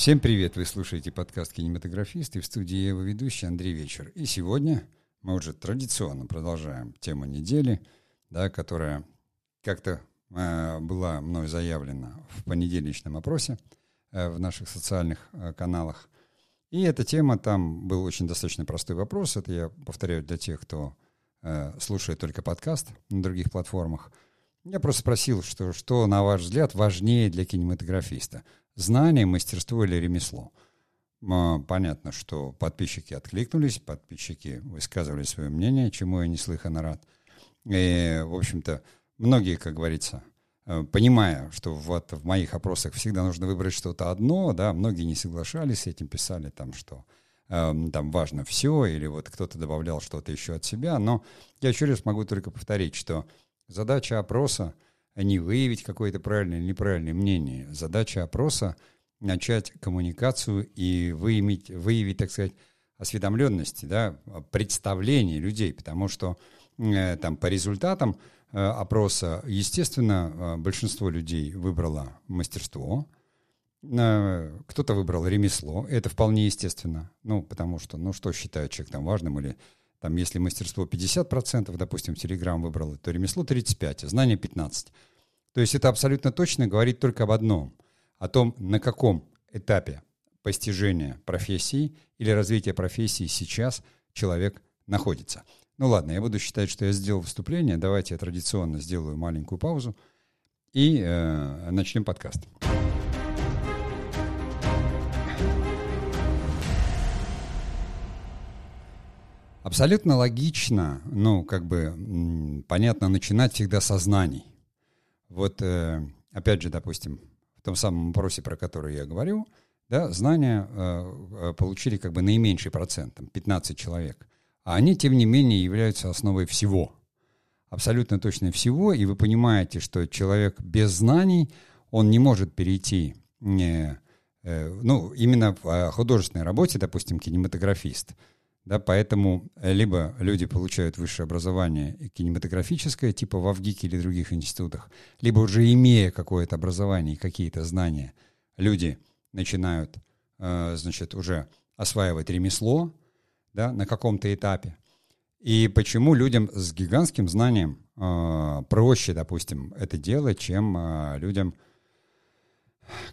Всем 0.00 0.18
привет! 0.18 0.56
Вы 0.56 0.64
слушаете 0.64 1.12
подкаст 1.12 1.52
«Кинематографист» 1.52 2.34
и 2.34 2.40
в 2.40 2.46
студии 2.46 2.78
его 2.78 3.02
ведущий 3.02 3.44
Андрей 3.44 3.74
Вечер. 3.74 4.10
И 4.14 4.24
сегодня 4.24 4.88
мы 5.20 5.34
уже 5.34 5.52
традиционно 5.52 6.24
продолжаем 6.24 6.94
тему 7.00 7.26
недели, 7.26 7.82
да, 8.30 8.48
которая 8.48 9.04
как-то 9.62 10.00
э, 10.30 10.78
была 10.78 11.20
мной 11.20 11.48
заявлена 11.48 12.14
в 12.30 12.44
понедельничном 12.44 13.18
опросе 13.18 13.58
э, 14.12 14.30
в 14.30 14.40
наших 14.40 14.70
социальных 14.70 15.28
э, 15.34 15.52
каналах. 15.52 16.08
И 16.70 16.80
эта 16.80 17.04
тема, 17.04 17.36
там 17.38 17.86
был 17.86 18.02
очень 18.02 18.26
достаточно 18.26 18.64
простой 18.64 18.96
вопрос. 18.96 19.36
Это 19.36 19.52
я 19.52 19.68
повторяю 19.68 20.22
для 20.22 20.38
тех, 20.38 20.60
кто 20.60 20.96
э, 21.42 21.78
слушает 21.78 22.18
только 22.18 22.40
подкаст 22.40 22.88
на 23.10 23.22
других 23.22 23.50
платформах. 23.50 24.10
Я 24.64 24.80
просто 24.80 25.02
спросил, 25.02 25.42
что, 25.42 25.74
что, 25.74 26.06
на 26.06 26.22
ваш 26.22 26.40
взгляд, 26.40 26.74
важнее 26.74 27.28
для 27.28 27.44
кинематографиста– 27.44 28.44
знание, 28.74 29.26
мастерство 29.26 29.84
или 29.84 29.96
ремесло. 29.96 30.52
Понятно, 31.20 32.12
что 32.12 32.52
подписчики 32.52 33.12
откликнулись, 33.12 33.78
подписчики 33.78 34.60
высказывали 34.64 35.24
свое 35.24 35.50
мнение, 35.50 35.90
чему 35.90 36.22
я 36.22 36.26
неслыханно 36.26 36.80
рад. 36.80 37.02
И, 37.66 38.22
в 38.24 38.34
общем-то, 38.34 38.82
многие, 39.18 39.56
как 39.56 39.74
говорится, 39.74 40.22
э, 40.64 40.82
понимая, 40.84 41.50
что 41.50 41.74
вот 41.74 42.12
в 42.12 42.24
моих 42.24 42.54
опросах 42.54 42.94
всегда 42.94 43.22
нужно 43.22 43.46
выбрать 43.46 43.74
что-то 43.74 44.10
одно, 44.10 44.54
да, 44.54 44.72
многие 44.72 45.02
не 45.02 45.14
соглашались 45.14 45.80
с 45.82 45.86
этим, 45.86 46.08
писали 46.08 46.48
там, 46.48 46.72
что 46.72 47.04
э, 47.50 47.74
там 47.92 48.10
важно 48.10 48.44
все, 48.44 48.86
или 48.86 49.06
вот 49.06 49.28
кто-то 49.28 49.58
добавлял 49.58 50.00
что-то 50.00 50.32
еще 50.32 50.54
от 50.54 50.64
себя, 50.64 50.98
но 50.98 51.22
я 51.60 51.68
еще 51.68 51.84
раз 51.84 52.06
могу 52.06 52.24
только 52.24 52.50
повторить, 52.50 52.94
что 52.94 53.26
задача 53.68 54.18
опроса— 54.18 54.74
не 55.16 55.38
выявить 55.38 55.82
какое-то 55.82 56.20
правильное 56.20 56.58
или 56.58 56.66
неправильное 56.66 57.14
мнение. 57.14 57.72
Задача 57.72 58.22
опроса— 58.22 58.76
начать 59.20 59.72
коммуникацию 59.80 60.66
и 60.74 61.12
выявить, 61.12 61.70
выявить 61.70 62.16
так 62.16 62.30
сказать, 62.30 62.52
осведомленности, 62.98 63.86
да, 63.86 64.18
представление 64.50 65.38
людей, 65.38 65.72
потому 65.72 66.08
что 66.08 66.36
э, 66.78 67.16
там 67.16 67.36
по 67.36 67.46
результатам 67.46 68.16
э, 68.52 68.58
опроса, 68.58 69.42
естественно, 69.46 70.32
э, 70.34 70.56
большинство 70.58 71.08
людей 71.08 71.52
выбрало 71.52 72.18
мастерство, 72.28 73.06
э, 73.82 74.58
кто-то 74.66 74.94
выбрал 74.94 75.26
ремесло, 75.26 75.86
это 75.88 76.10
вполне 76.10 76.46
естественно, 76.46 77.10
ну, 77.22 77.42
потому 77.42 77.78
что, 77.78 77.96
ну, 77.96 78.12
что 78.12 78.32
считает 78.32 78.70
человек 78.70 78.92
там 78.92 79.04
важным 79.04 79.40
или 79.40 79.56
там, 80.00 80.16
если 80.16 80.38
мастерство 80.38 80.84
50%, 80.84 81.74
допустим, 81.76 82.14
Telegram 82.14 82.60
выбрал, 82.60 82.96
то 82.96 83.10
ремесло 83.10 83.44
35%, 83.44 84.04
а 84.04 84.08
знание 84.08 84.36
15%. 84.36 84.88
То 85.52 85.60
есть 85.60 85.74
это 85.74 85.88
абсолютно 85.88 86.30
точно 86.30 86.68
говорит 86.68 87.00
только 87.00 87.24
об 87.24 87.32
одном, 87.32 87.74
о 88.18 88.28
том, 88.28 88.54
на 88.58 88.78
каком 88.78 89.28
этапе 89.52 90.02
постижения 90.42 91.20
профессии 91.24 91.96
или 92.18 92.30
развития 92.30 92.72
профессии 92.72 93.26
сейчас 93.26 93.82
человек 94.12 94.62
находится. 94.86 95.44
Ну 95.78 95.88
ладно, 95.88 96.12
я 96.12 96.20
буду 96.20 96.38
считать, 96.38 96.70
что 96.70 96.84
я 96.84 96.92
сделал 96.92 97.22
вступление. 97.22 97.78
Давайте 97.78 98.14
я 98.14 98.18
традиционно 98.18 98.80
сделаю 98.80 99.16
маленькую 99.16 99.58
паузу 99.58 99.96
и 100.72 101.00
э, 101.00 101.70
начнем 101.70 102.04
подкаст. 102.04 102.46
Абсолютно 109.62 110.16
логично, 110.16 111.02
ну, 111.04 111.44
как 111.44 111.66
бы, 111.66 112.64
понятно, 112.66 113.08
начинать 113.08 113.52
всегда 113.52 113.80
со 113.80 113.98
знаний. 113.98 114.49
Вот, 115.30 115.62
э, 115.62 116.04
опять 116.32 116.60
же, 116.60 116.68
допустим, 116.68 117.20
в 117.56 117.62
том 117.62 117.76
самом 117.76 118.08
вопросе, 118.08 118.42
про 118.42 118.56
который 118.56 118.96
я 118.96 119.06
говорю, 119.06 119.46
да, 119.88 120.10
знания 120.10 120.68
э, 120.70 121.50
э 121.50 121.54
получили 121.54 121.96
как 121.96 122.12
бы 122.12 122.22
наименьший 122.22 122.70
процент, 122.70 123.14
там, 123.14 123.26
15 123.26 123.76
человек. 123.76 124.26
А 124.64 124.74
они, 124.74 124.96
тем 124.96 125.14
не 125.14 125.24
менее, 125.24 125.62
являются 125.62 126.10
основой 126.10 126.46
всего. 126.46 126.92
Абсолютно 127.70 128.18
точно 128.18 128.50
всего, 128.50 128.92
и 128.92 129.04
вы 129.04 129.16
понимаете, 129.16 129.80
что 129.80 130.06
человек 130.06 130.60
без 130.60 130.90
знаний, 130.90 131.48
он 131.90 132.10
не 132.10 132.18
может 132.18 132.52
перейти, 132.54 133.14
э, 133.40 133.96
ну, 134.42 135.12
именно 135.12 135.56
в 135.62 135.90
художественной 135.92 136.44
работе, 136.44 136.78
допустим, 136.78 137.18
кинематографист– 137.20 138.14
да, 138.64 138.78
поэтому 138.78 139.50
э, 139.56 139.72
либо 139.72 140.14
люди 140.18 140.46
получают 140.46 140.98
высшее 140.98 141.24
образование 141.24 142.10
кинематографическое, 142.10 143.12
типа 143.12 143.38
в 143.38 143.48
АВГИКе 143.48 143.86
или 143.86 144.00
других 144.00 144.32
институтах, 144.32 144.90
либо 145.20 145.40
уже 145.40 145.72
имея 145.72 146.10
какое-то 146.10 146.56
образование 146.56 147.14
и 147.14 147.18
какие-то 147.18 147.64
знания, 147.64 148.12
люди 148.56 148.98
начинают, 149.32 149.96
э, 150.38 150.74
значит, 150.76 151.14
уже 151.14 151.48
осваивать 151.76 152.28
ремесло 152.28 152.94
да, 153.54 153.72
на 153.72 153.86
каком-то 153.86 154.32
этапе. 154.32 154.76
И 155.40 155.68
почему 155.68 156.12
людям 156.12 156.50
с 156.52 156.74
гигантским 156.74 157.28
знанием 157.28 157.78
э, 157.96 158.62
проще, 158.68 159.14
допустим, 159.14 159.72
это 159.74 159.96
делать, 159.96 160.38
чем 160.38 160.76
людям, 161.16 161.54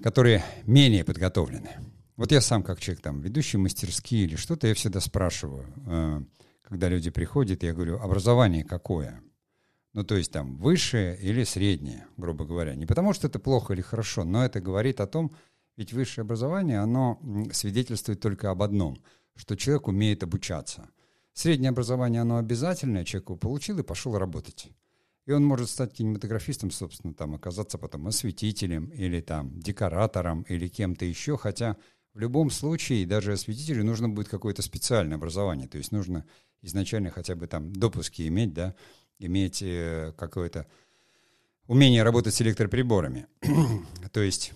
которые 0.02 0.44
менее 0.66 1.06
подготовлены. 1.06 1.70
Вот 2.18 2.32
я 2.32 2.42
сам 2.42 2.64
как 2.64 2.80
человек, 2.80 3.04
там, 3.04 3.22
ведущий 3.22 3.58
мастерские 3.58 4.26
или 4.26 4.36
что-то, 4.36 4.68
я 4.68 4.74
всегда 4.74 5.00
спрашиваю, 5.00 5.68
э, 5.86 6.22
когда 6.64 6.90
люди 6.90 7.12
приходят, 7.12 7.62
я 7.62 7.74
говорю, 7.74 8.00
образование 8.00 8.66
какое? 8.66 9.22
Ну, 9.94 10.04
то 10.04 10.16
есть 10.16 10.32
там 10.32 10.58
высшее 10.58 11.18
или 11.20 11.44
среднее, 11.44 12.08
грубо 12.18 12.46
говоря. 12.46 12.76
Не 12.76 12.88
потому 12.88 13.14
что 13.14 13.28
это 13.28 13.38
плохо 13.40 13.74
или 13.74 13.82
хорошо, 13.82 14.24
но 14.24 14.44
это 14.44 14.60
говорит 14.60 15.00
о 15.00 15.08
том, 15.08 15.32
ведь 15.76 15.94
высшее 15.94 16.24
образование, 16.24 16.80
оно 16.80 17.20
свидетельствует 17.54 18.20
только 18.20 18.50
об 18.50 18.64
одном, 18.64 18.98
что 19.36 19.56
человек 19.56 19.88
умеет 19.88 20.24
обучаться. 20.24 20.90
Среднее 21.34 21.70
образование, 21.70 22.22
оно 22.22 22.38
обязательное, 22.38 23.06
человек 23.06 23.30
его 23.30 23.38
получил 23.38 23.78
и 23.78 23.84
пошел 23.84 24.18
работать. 24.18 24.70
И 25.28 25.32
он 25.32 25.46
может 25.46 25.70
стать 25.70 25.94
кинематографистом, 25.94 26.72
собственно, 26.72 27.14
там 27.14 27.36
оказаться 27.36 27.78
потом 27.78 28.08
осветителем 28.08 28.86
или 28.88 29.22
там 29.22 29.60
декоратором 29.60 30.44
или 30.44 30.68
кем-то 30.68 31.06
еще, 31.06 31.38
хотя 31.38 31.78
в 32.18 32.20
любом 32.20 32.50
случае, 32.50 33.06
даже 33.06 33.34
осветителю 33.34 33.86
нужно 33.86 34.10
будет 34.10 34.28
какое-то 34.28 34.64
специальное 34.64 35.18
образование, 35.18 35.68
то 35.68 35.78
есть 35.78 35.92
нужно 35.92 36.26
изначально 36.64 37.12
хотя 37.12 37.36
бы 37.36 37.46
там 37.46 37.72
допуски 37.72 38.28
иметь, 38.28 38.56
да, 38.56 38.74
иметь 39.20 39.62
э, 39.62 40.14
какое-то 40.18 40.66
умение 41.68 42.02
работать 42.02 42.34
с 42.34 42.42
электроприборами. 42.42 43.28
то 44.12 44.20
есть, 44.20 44.54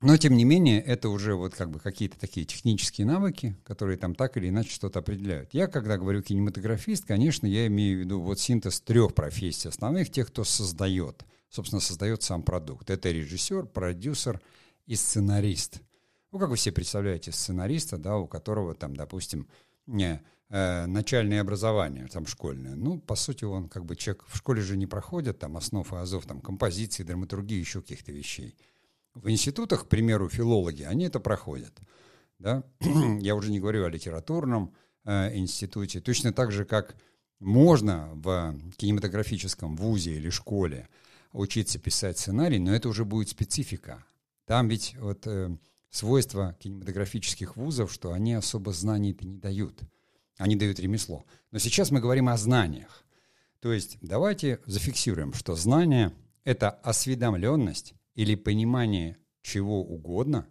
но 0.00 0.16
тем 0.16 0.34
не 0.34 0.44
менее, 0.44 0.80
это 0.80 1.10
уже 1.10 1.34
вот 1.34 1.54
как 1.54 1.70
бы 1.70 1.78
какие-то 1.78 2.18
такие 2.18 2.46
технические 2.46 3.06
навыки, 3.06 3.54
которые 3.64 3.98
там 3.98 4.14
так 4.14 4.38
или 4.38 4.48
иначе 4.48 4.70
что-то 4.70 5.00
определяют. 5.00 5.52
Я, 5.52 5.66
когда 5.66 5.98
говорю 5.98 6.22
кинематографист, 6.22 7.04
конечно, 7.04 7.46
я 7.46 7.66
имею 7.66 7.98
в 7.98 8.00
виду 8.00 8.22
вот 8.22 8.40
синтез 8.40 8.80
трех 8.80 9.14
профессий 9.14 9.68
основных, 9.68 10.10
тех, 10.10 10.28
кто 10.28 10.42
создает, 10.42 11.22
собственно, 11.50 11.82
создает 11.82 12.22
сам 12.22 12.42
продукт. 12.42 12.88
Это 12.88 13.10
режиссер, 13.10 13.66
продюсер 13.66 14.40
и 14.86 14.94
сценарист– 14.96 15.82
ну, 16.32 16.38
как 16.38 16.48
вы 16.48 16.56
себе 16.56 16.72
представляете 16.72 17.30
сценариста, 17.30 17.98
да, 17.98 18.16
у 18.16 18.26
которого 18.26 18.74
там, 18.74 18.96
допустим, 18.96 19.46
не, 19.86 20.22
э, 20.48 20.86
начальное 20.86 21.42
образование, 21.42 22.08
там, 22.08 22.26
школьное. 22.26 22.74
Ну, 22.74 22.98
по 22.98 23.16
сути, 23.16 23.44
он 23.44 23.68
как 23.68 23.84
бы 23.84 23.96
человек 23.96 24.24
в 24.26 24.36
школе 24.38 24.62
же 24.62 24.78
не 24.78 24.86
проходит 24.86 25.38
там 25.38 25.58
основ 25.58 25.92
и 25.92 25.96
азов, 25.96 26.24
там, 26.24 26.40
композиции, 26.40 27.02
драматургии, 27.02 27.58
еще 27.58 27.82
каких-то 27.82 28.12
вещей. 28.12 28.56
В 29.14 29.28
институтах, 29.28 29.84
к 29.84 29.88
примеру, 29.88 30.30
филологи, 30.30 30.84
они 30.84 31.04
это 31.04 31.20
проходят. 31.20 31.78
Да? 32.38 32.64
Я 33.20 33.34
уже 33.34 33.50
не 33.50 33.60
говорю 33.60 33.84
о 33.84 33.90
литературном 33.90 34.74
э, 35.04 35.36
институте. 35.36 36.00
Точно 36.00 36.32
так 36.32 36.50
же, 36.50 36.64
как 36.64 36.96
можно 37.40 38.10
в 38.14 38.56
кинематографическом 38.78 39.76
вузе 39.76 40.14
или 40.14 40.30
школе 40.30 40.88
учиться 41.32 41.78
писать 41.78 42.18
сценарий, 42.18 42.58
но 42.58 42.74
это 42.74 42.88
уже 42.88 43.04
будет 43.04 43.28
специфика. 43.28 44.02
Там 44.46 44.68
ведь 44.68 44.96
вот... 44.98 45.26
Э, 45.26 45.54
свойство 45.92 46.56
кинематографических 46.58 47.56
вузов, 47.56 47.92
что 47.92 48.12
они 48.12 48.34
особо 48.34 48.72
знаний-то 48.72 49.26
не 49.26 49.36
дают. 49.36 49.78
Они 50.38 50.56
дают 50.56 50.80
ремесло. 50.80 51.24
Но 51.52 51.58
сейчас 51.58 51.90
мы 51.90 52.00
говорим 52.00 52.28
о 52.28 52.36
знаниях. 52.36 53.04
То 53.60 53.72
есть 53.72 53.98
давайте 54.00 54.58
зафиксируем, 54.66 55.34
что 55.34 55.54
знание— 55.54 56.12
это 56.44 56.70
осведомленность 56.70 57.94
или 58.14 58.34
понимание 58.34 59.18
чего 59.42 59.82
угодно, 59.82 60.46